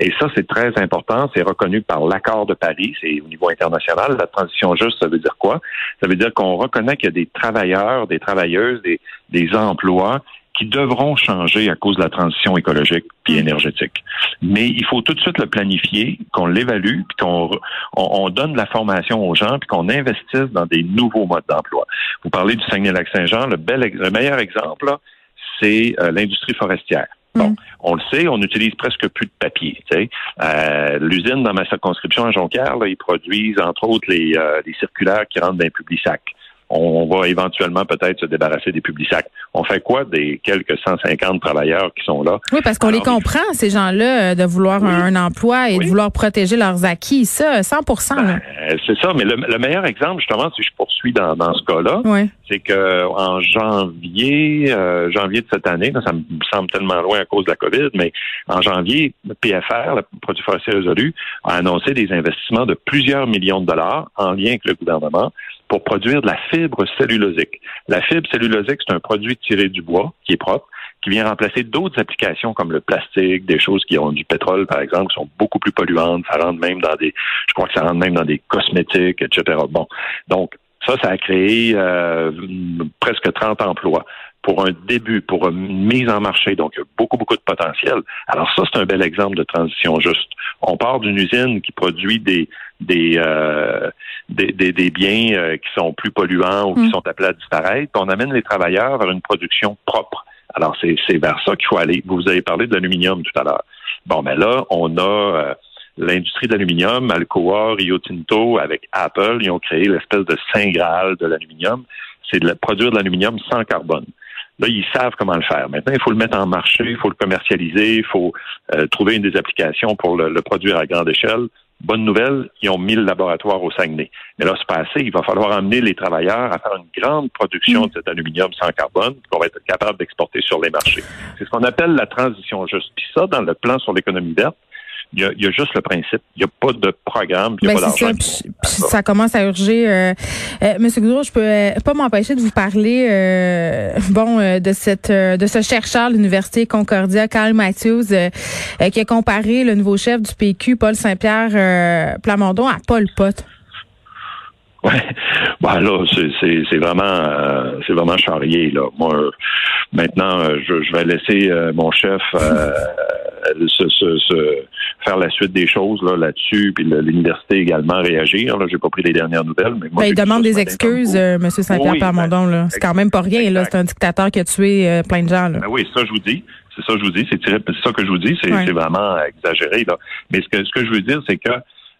Et 0.00 0.12
ça, 0.20 0.28
c'est 0.34 0.46
très 0.46 0.72
important. 0.76 1.30
C'est 1.34 1.42
reconnu 1.42 1.80
par 1.80 2.06
l'accord 2.06 2.46
de 2.46 2.54
Paris. 2.54 2.94
C'est 3.00 3.20
au 3.20 3.28
niveau 3.28 3.48
international. 3.48 4.16
La 4.18 4.26
transition 4.26 4.76
juste, 4.76 4.98
ça 5.00 5.08
veut 5.08 5.18
dire 5.18 5.36
quoi? 5.38 5.60
Ça 6.02 6.08
veut 6.08 6.16
dire 6.16 6.32
qu'on 6.34 6.56
reconnaît 6.56 6.96
qu'il 6.96 7.06
y 7.06 7.08
a 7.08 7.12
des 7.12 7.26
travailleurs, 7.26 8.06
des 8.06 8.18
travailleuses, 8.18 8.80
des, 8.82 9.00
des 9.30 9.54
emplois 9.54 10.22
qui 10.58 10.66
devront 10.66 11.14
changer 11.14 11.70
à 11.70 11.76
cause 11.76 11.96
de 11.96 12.02
la 12.02 12.10
transition 12.10 12.56
écologique 12.56 13.04
puis 13.24 13.34
mm. 13.34 13.38
énergétique. 13.38 14.04
Mais 14.42 14.66
il 14.68 14.84
faut 14.84 15.00
tout 15.02 15.14
de 15.14 15.20
suite 15.20 15.38
le 15.38 15.46
planifier, 15.46 16.18
qu'on 16.32 16.46
l'évalue, 16.46 17.02
puis 17.08 17.16
qu'on 17.20 17.50
on, 17.96 18.28
donne 18.28 18.56
la 18.56 18.66
formation 18.66 19.26
aux 19.26 19.34
gens, 19.34 19.58
puis 19.58 19.68
qu'on 19.68 19.88
investisse 19.88 20.50
dans 20.52 20.66
des 20.66 20.82
nouveaux 20.82 21.26
modes 21.26 21.44
d'emploi. 21.48 21.86
Vous 22.24 22.30
parlez 22.30 22.56
du 22.56 22.64
Saguenay-Lac-Saint-Jean, 22.64 23.46
le, 23.46 23.56
bel, 23.56 23.80
le 23.80 24.10
meilleur 24.10 24.38
exemple, 24.38 24.96
c'est 25.60 25.94
euh, 26.00 26.10
l'industrie 26.10 26.54
forestière. 26.54 27.06
Bon, 27.34 27.50
mm. 27.50 27.56
on 27.80 27.94
le 27.94 28.02
sait, 28.10 28.26
on 28.26 28.38
utilise 28.38 28.74
presque 28.74 29.06
plus 29.08 29.26
de 29.26 29.32
papier. 29.38 29.78
Euh, 30.42 30.98
L'usine 31.00 31.44
dans 31.44 31.54
ma 31.54 31.66
circonscription 31.66 32.24
à 32.24 32.32
Jonquière, 32.32 32.76
là, 32.76 32.88
ils 32.88 32.96
produisent 32.96 33.60
entre 33.60 33.84
autres 33.84 34.08
les, 34.08 34.32
euh, 34.36 34.60
les 34.66 34.74
circulaires 34.74 35.26
qui 35.30 35.38
rentrent 35.38 35.58
dans 35.58 35.66
un 35.66 35.70
public 35.70 36.00
sac 36.02 36.22
on 36.70 37.06
va 37.06 37.28
éventuellement 37.28 37.84
peut-être 37.84 38.20
se 38.20 38.26
débarrasser 38.26 38.72
des 38.72 38.80
publics 38.80 39.08
sacs. 39.10 39.30
On 39.54 39.64
fait 39.64 39.80
quoi 39.80 40.04
des 40.04 40.40
quelques 40.42 40.78
150 40.86 41.40
travailleurs 41.40 41.92
qui 41.94 42.04
sont 42.04 42.22
là? 42.22 42.38
Oui, 42.52 42.60
parce 42.62 42.78
qu'on 42.78 42.90
les 42.90 43.00
comprend, 43.00 43.40
ces 43.52 43.70
gens-là, 43.70 44.32
euh, 44.32 44.34
de 44.34 44.44
vouloir 44.44 44.84
un, 44.84 45.16
emploi 45.16 45.70
et 45.70 45.78
de 45.78 45.84
vouloir 45.84 46.12
protéger 46.12 46.56
leurs 46.56 46.84
acquis. 46.84 47.24
Ça, 47.24 47.62
100 47.62 47.76
ben, 48.16 48.40
C'est 48.86 48.98
ça, 48.98 49.12
mais 49.16 49.24
le, 49.24 49.58
meilleur 49.58 49.86
exemple, 49.86 50.20
justement, 50.20 50.50
si 50.54 50.62
je 50.62 50.70
poursuis 50.76 51.12
dans, 51.12 51.36
ce 51.54 51.64
cas-là, 51.64 52.02
c'est 52.48 52.60
que 52.60 53.06
en 53.06 53.40
janvier, 53.40 54.72
euh, 54.72 55.10
janvier 55.10 55.40
de 55.40 55.46
cette 55.50 55.66
année, 55.66 55.92
ça 56.04 56.12
me 56.12 56.22
semble 56.52 56.70
tellement 56.70 57.00
loin 57.00 57.20
à 57.20 57.24
cause 57.24 57.44
de 57.44 57.50
la 57.50 57.56
COVID, 57.56 57.88
mais 57.94 58.12
en 58.46 58.60
janvier, 58.62 59.14
le 59.26 59.34
PFR, 59.34 59.94
le 59.96 60.02
produit 60.20 60.42
forestier 60.42 60.74
résolu, 60.74 61.14
a 61.44 61.56
annoncé 61.56 61.92
des 61.94 62.12
investissements 62.12 62.66
de 62.66 62.74
plusieurs 62.74 63.26
millions 63.26 63.60
de 63.60 63.66
dollars 63.66 64.10
en 64.16 64.32
lien 64.32 64.48
avec 64.48 64.64
le 64.64 64.74
gouvernement 64.74 65.32
pour 65.68 65.84
produire 65.84 66.22
de 66.22 66.26
la 66.26 66.36
fibre 66.50 66.84
cellulosique. 66.98 67.60
La 67.88 68.00
fibre 68.02 68.28
cellulosique, 68.30 68.80
c'est 68.86 68.94
un 68.94 69.00
produit 69.00 69.36
tiré 69.36 69.68
du 69.68 69.82
bois 69.82 70.12
qui 70.24 70.32
est 70.32 70.36
propre, 70.36 70.66
qui 71.02 71.10
vient 71.10 71.28
remplacer 71.28 71.62
d'autres 71.62 72.00
applications 72.00 72.54
comme 72.54 72.72
le 72.72 72.80
plastique, 72.80 73.46
des 73.46 73.58
choses 73.58 73.84
qui 73.84 73.98
ont 73.98 74.12
du 74.12 74.24
pétrole, 74.24 74.66
par 74.66 74.80
exemple, 74.80 75.12
qui 75.12 75.14
sont 75.14 75.28
beaucoup 75.38 75.58
plus 75.58 75.72
polluantes. 75.72 76.24
Ça 76.30 76.38
rentre 76.38 76.58
même 76.58 76.80
dans 76.80 76.94
des, 76.96 77.14
je 77.48 77.54
crois 77.54 77.68
que 77.68 77.74
ça 77.74 77.82
rentre 77.82 77.94
même 77.94 78.14
dans 78.14 78.24
des 78.24 78.40
cosmétiques, 78.48 79.22
etc. 79.22 79.58
Bon, 79.68 79.86
donc 80.26 80.54
ça, 80.86 80.96
ça 81.02 81.10
a 81.10 81.18
créé 81.18 81.74
euh, 81.74 82.32
presque 83.00 83.32
30 83.32 83.62
emplois 83.62 84.04
pour 84.42 84.64
un 84.66 84.70
début, 84.86 85.20
pour 85.20 85.48
une 85.48 85.86
mise 85.86 86.08
en 86.08 86.20
marché. 86.20 86.54
Donc, 86.56 86.72
il 86.74 86.80
y 86.80 86.82
a 86.82 86.86
beaucoup, 86.96 87.16
beaucoup 87.16 87.36
de 87.36 87.42
potentiel. 87.42 88.00
Alors 88.26 88.48
ça, 88.56 88.62
c'est 88.72 88.78
un 88.78 88.86
bel 88.86 89.02
exemple 89.02 89.36
de 89.36 89.42
transition 89.44 90.00
juste. 90.00 90.30
On 90.62 90.76
part 90.76 91.00
d'une 91.00 91.16
usine 91.16 91.60
qui 91.60 91.72
produit 91.72 92.18
des 92.18 92.48
des, 92.80 93.18
euh, 93.18 93.90
des, 94.28 94.52
des, 94.52 94.90
biens 94.90 95.32
euh, 95.32 95.56
qui 95.56 95.68
sont 95.76 95.92
plus 95.92 96.10
polluants 96.10 96.70
ou 96.70 96.74
qui 96.74 96.82
mm. 96.82 96.90
sont 96.90 97.06
appelés 97.06 97.30
à 97.30 97.32
disparaître, 97.32 97.90
on 97.96 98.08
amène 98.08 98.32
les 98.32 98.42
travailleurs 98.42 98.98
vers 98.98 99.10
une 99.10 99.20
production 99.20 99.76
propre. 99.84 100.24
Alors, 100.54 100.76
c'est 100.80 101.18
vers 101.18 101.38
ça 101.44 101.56
qu'il 101.56 101.66
faut 101.66 101.78
aller. 101.78 102.02
Vous 102.06 102.26
avez 102.28 102.42
parlé 102.42 102.66
de 102.66 102.74
l'aluminium 102.74 103.22
tout 103.22 103.38
à 103.38 103.44
l'heure. 103.44 103.64
Bon, 104.06 104.22
mais 104.22 104.34
là, 104.34 104.64
on 104.70 104.96
a 104.96 105.02
euh, 105.02 105.54
l'industrie 105.98 106.46
de 106.46 106.52
l'aluminium, 106.52 107.10
Alcoa, 107.10 107.74
Rio 107.74 107.98
Tinto, 107.98 108.58
avec 108.58 108.88
Apple, 108.92 109.38
ils 109.40 109.50
ont 109.50 109.58
créé 109.58 109.84
l'espèce 109.84 110.24
de 110.24 110.36
saint 110.52 110.70
graal 110.70 111.16
de 111.16 111.26
l'aluminium. 111.26 111.84
C'est 112.30 112.40
de 112.40 112.52
produire 112.54 112.90
de 112.90 112.96
l'aluminium 112.96 113.38
sans 113.50 113.64
carbone. 113.64 114.06
Là, 114.58 114.66
ils 114.68 114.84
savent 114.92 115.12
comment 115.16 115.36
le 115.36 115.42
faire. 115.42 115.68
Maintenant, 115.68 115.92
il 115.94 116.00
faut 116.00 116.10
le 116.10 116.16
mettre 116.16 116.36
en 116.36 116.46
marché, 116.46 116.84
il 116.84 116.96
faut 116.96 117.08
le 117.08 117.14
commercialiser, 117.14 117.96
il 117.98 118.04
faut 118.04 118.32
euh, 118.74 118.86
trouver 118.88 119.16
une 119.16 119.22
des 119.22 119.36
applications 119.36 119.94
pour 119.94 120.16
le, 120.16 120.42
produire 120.42 120.76
à 120.78 120.86
grande 120.86 121.08
échelle. 121.08 121.48
Bonne 121.80 122.04
nouvelle, 122.04 122.50
ils 122.60 122.68
ont 122.70 122.78
mis 122.78 122.96
le 122.96 123.04
laboratoire 123.04 123.62
au 123.62 123.70
Saguenay. 123.70 124.10
Mais 124.36 124.44
là, 124.44 124.54
c'est 124.58 124.66
pas 124.66 124.80
assez. 124.80 125.00
Il 125.00 125.12
va 125.12 125.22
falloir 125.22 125.52
amener 125.52 125.80
les 125.80 125.94
travailleurs 125.94 126.52
à 126.52 126.58
faire 126.58 126.72
une 126.76 127.00
grande 127.00 127.30
production 127.30 127.86
de 127.86 127.92
cet 127.94 128.08
aluminium 128.08 128.52
sans 128.52 128.70
carbone 128.70 129.14
qu'on 129.30 129.38
va 129.38 129.46
être 129.46 129.60
capable 129.64 129.96
d'exporter 129.96 130.40
sur 130.42 130.60
les 130.60 130.70
marchés. 130.70 131.04
C'est 131.38 131.44
ce 131.44 131.50
qu'on 131.50 131.62
appelle 131.62 131.94
la 131.94 132.06
transition 132.06 132.66
juste. 132.66 132.90
Puis 132.96 133.06
ça, 133.14 133.28
dans 133.28 133.42
le 133.42 133.54
plan 133.54 133.78
sur 133.78 133.92
l'économie 133.92 134.34
verte, 134.36 134.56
Il 135.14 135.20
y 135.20 135.24
a, 135.24 135.30
il 135.36 135.42
y 135.42 135.46
a 135.46 135.50
juste 135.50 135.72
le 135.74 135.80
principe. 135.80 136.20
Il 136.36 136.40
n'y 136.40 136.44
a 136.44 136.48
pas 136.60 136.72
de 136.72 136.94
programme, 137.04 137.56
il 137.62 137.66
n'y 137.68 137.72
a 137.72 137.74
Ben, 137.76 137.80
pas 137.80 137.86
d'argent. 137.88 138.12
ça. 138.62 138.88
Ça 138.88 139.02
commence 139.02 139.34
à 139.34 139.42
urger. 139.44 139.88
Euh, 139.88 140.12
euh, 140.62 140.74
Monsieur 140.78 141.00
Goudreau, 141.00 141.22
je 141.22 141.32
peux 141.32 141.40
euh, 141.42 141.70
pas 141.82 141.94
m'empêcher 141.94 142.34
de 142.34 142.40
vous 142.40 142.50
parler, 142.50 143.08
euh, 143.10 143.92
bon, 144.10 144.38
euh, 144.38 144.60
de 144.60 144.72
cette, 144.74 145.08
euh, 145.08 145.38
de 145.38 145.46
ce 145.46 145.62
chercheur 145.62 146.10
de 146.10 146.14
l'université 146.14 146.66
Concordia, 146.66 147.26
Carl 147.26 147.54
Matthews, 147.54 148.04
qui 148.92 149.00
a 149.00 149.04
comparé 149.06 149.64
le 149.64 149.74
nouveau 149.74 149.96
chef 149.96 150.20
du 150.20 150.34
PQ, 150.34 150.76
Paul 150.76 150.94
Saint-Pierre 150.94 151.50
euh, 151.54 152.18
Plamondon, 152.22 152.68
à 152.68 152.76
Paul 152.86 153.06
Pot. 153.16 153.44
Ouais. 154.88 155.02
Ben 155.60 155.80
là, 155.80 156.04
c'est- 156.14 156.76
vraiment 156.78 157.02
euh, 157.04 157.80
c'est 157.86 157.92
vraiment 157.92 158.16
charrier 158.16 158.70
là. 158.70 158.88
Moi, 158.98 159.14
euh, 159.14 159.30
maintenant, 159.92 160.40
euh, 160.40 160.58
je, 160.66 160.82
je 160.82 160.92
vais 160.92 161.04
laisser 161.04 161.50
euh, 161.50 161.72
mon 161.74 161.90
chef 161.90 162.22
euh, 162.34 162.70
se, 163.66 163.88
se- 163.88 164.18
se 164.18 164.56
faire 165.04 165.16
la 165.16 165.28
suite 165.30 165.52
des 165.52 165.66
choses 165.66 166.00
là 166.02 166.16
là-dessus, 166.16 166.72
puis 166.74 166.84
l'université 166.84 167.58
également 167.58 168.00
réagir. 168.02 168.56
Là, 168.56 168.66
j'ai 168.70 168.78
pas 168.78 168.88
pris 168.90 169.02
les 169.02 169.12
dernières 169.12 169.44
nouvelles, 169.44 169.74
mais 169.80 169.88
moi, 169.90 170.02
Ben, 170.04 170.08
il 170.10 170.14
demande 170.14 170.42
des 170.42 170.58
excuses, 170.58 171.14
euh, 171.16 171.38
Monsieur 171.38 171.62
Saint-Pierre 171.62 171.92
Oui, 171.92 171.98
ben, 172.00 172.12
Plamondon. 172.12 172.46
là, 172.46 172.66
c'est 172.70 172.80
quand 172.80 172.94
même 172.94 173.10
pas 173.10 173.20
rien. 173.22 173.50
Là, 173.50 173.64
c'est 173.64 173.76
un 173.76 173.84
dictateur 173.84 174.30
qui 174.30 174.40
a 174.40 174.44
tué 174.44 175.02
plein 175.08 175.22
de 175.22 175.28
gens. 175.28 175.48
Là. 175.48 175.58
Ben 175.60 175.68
oui, 175.68 175.86
ça 175.94 176.04
je 176.04 176.10
vous 176.10 176.18
dis. 176.20 176.44
C'est 176.76 176.84
ça 176.86 176.92
que 176.94 177.00
je 177.00 177.04
vous 177.04 177.10
dis. 177.10 177.26
C'est 177.30 177.40
ça 177.84 177.92
que 177.92 178.02
je 178.04 178.08
vous 178.08 178.18
dis. 178.18 178.38
C'est 178.42 178.52
Ouais. 178.52 178.64
c'est 178.66 178.72
vraiment 178.72 179.16
exagéré 179.24 179.84
là. 179.86 179.96
Mais 180.32 180.40
ce 180.40 180.48
que 180.48 180.64
ce 180.64 180.70
que 180.72 180.86
je 180.86 180.90
veux 180.92 181.00
dire, 181.00 181.20
c'est 181.28 181.36
que 181.36 181.50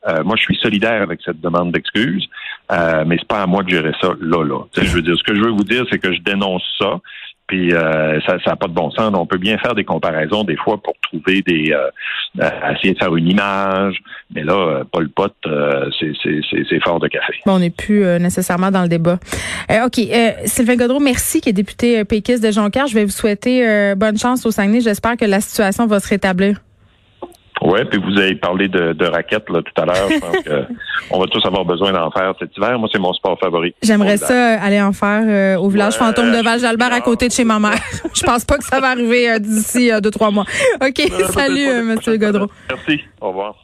euh, 0.09 0.23
moi, 0.25 0.37
je 0.37 0.43
suis 0.43 0.57
solidaire 0.57 1.03
avec 1.03 1.21
cette 1.25 1.41
demande 1.41 1.73
d'excuses, 1.73 2.29
euh, 2.73 3.05
mais 3.07 3.17
c'est 3.19 3.29
pas 3.29 3.43
à 3.43 3.47
moi 3.47 3.63
de 3.63 3.69
gérer 3.69 3.93
ça 4.01 4.13
là 4.21 4.45
là. 4.45 4.61
Je 4.77 4.91
veux 4.91 5.03
dire, 5.03 5.17
ce 5.17 5.23
que 5.23 5.35
je 5.35 5.41
veux 5.41 5.51
vous 5.51 5.65
dire, 5.65 5.85
c'est 5.91 5.99
que 5.99 6.13
je 6.13 6.21
dénonce 6.21 6.63
ça. 6.79 7.01
Puis 7.49 7.73
euh, 7.73 8.21
ça 8.27 8.37
n'a 8.47 8.57
pas 8.57 8.69
de 8.69 8.75
bon 8.75 8.91
sens. 8.91 9.11
On 9.15 9.27
peut 9.27 9.39
bien 9.39 9.57
faire 9.59 9.75
des 9.75 9.85
comparaisons 9.85 10.45
des 10.45 10.57
fois 10.57 10.81
pour 10.81 10.93
trouver 11.03 11.43
des 11.43 11.73
euh, 11.73 11.89
euh, 12.43 12.73
essayer 12.75 12.93
de 12.93 12.99
faire 12.99 13.17
une 13.17 13.27
image, 13.27 13.97
mais 14.35 14.45
là, 14.45 14.85
Paul 14.93 15.09
Pot, 15.09 15.33
c'est 15.99 16.85
fort 16.85 17.01
de 17.01 17.09
café. 17.09 17.41
On 17.47 17.59
n'est 17.59 17.71
plus 17.71 18.05
nécessairement 18.21 18.71
dans 18.71 18.83
le 18.83 18.89
débat. 18.89 19.19
OK. 19.85 19.99
Sylvain 20.45 20.77
Godreau, 20.77 21.01
merci, 21.01 21.41
qui 21.41 21.49
est 21.49 21.55
député 21.55 22.05
péquiste 22.05 22.45
de 22.45 22.53
Jonquière. 22.53 22.87
Je 22.87 22.95
vais 22.95 23.07
vous 23.07 23.11
souhaiter 23.11 23.95
bonne 23.97 24.19
chance 24.19 24.45
au 24.45 24.51
Saguenay. 24.51 24.83
J'espère 24.83 25.17
que 25.17 25.25
la 25.25 25.41
situation 25.41 25.87
va 25.87 26.01
se 26.01 26.09
rétablir. 26.09 26.61
Ouais, 27.63 27.85
puis 27.85 28.01
vous 28.01 28.17
avez 28.19 28.35
parlé 28.37 28.69
de, 28.69 28.93
de 28.93 29.05
raquettes 29.07 29.49
là, 29.51 29.61
tout 29.63 29.83
à 29.83 29.85
l'heure. 29.85 30.09
Je 30.11 30.19
pense 30.19 30.43
que 30.45 30.65
on 31.11 31.19
va 31.19 31.27
tous 31.27 31.45
avoir 31.45 31.65
besoin 31.65 31.93
d'en 31.93 32.11
faire 32.11 32.33
cet 32.39 32.57
hiver. 32.57 32.79
Moi, 32.79 32.89
c'est 32.93 33.01
mon 33.01 33.13
sport 33.13 33.39
favori. 33.41 33.75
J'aimerais 33.83 34.17
ça 34.17 34.55
euh, 34.55 34.59
aller 34.61 34.81
en 34.81 34.93
faire 34.93 35.25
euh, 35.27 35.61
au 35.61 35.69
village 35.69 35.95
Ouais, 35.95 36.07
fantôme 36.07 36.31
de 36.33 36.43
Val-Jalbert 36.43 36.93
à 36.93 37.01
côté 37.01 37.29
de 37.29 37.33
chez 37.33 37.45
ma 37.45 37.59
mère. 37.59 37.79
Je 38.15 38.23
pense 38.23 38.45
pas 38.45 38.59
que 38.59 38.65
ça 38.65 38.81
va 38.81 38.89
arriver 38.91 39.31
euh, 39.31 39.39
d'ici 39.39 39.91
euh, 39.91 40.01
deux, 40.01 40.11
trois 40.11 40.31
mois. 40.31 40.45
OK. 40.81 41.01
Euh, 41.01 41.25
Salut, 41.29 41.69
euh, 41.69 41.83
Monsieur 41.83 42.17
Godreau. 42.17 42.49
Merci. 42.71 43.01
Au 43.21 43.29
revoir. 43.29 43.55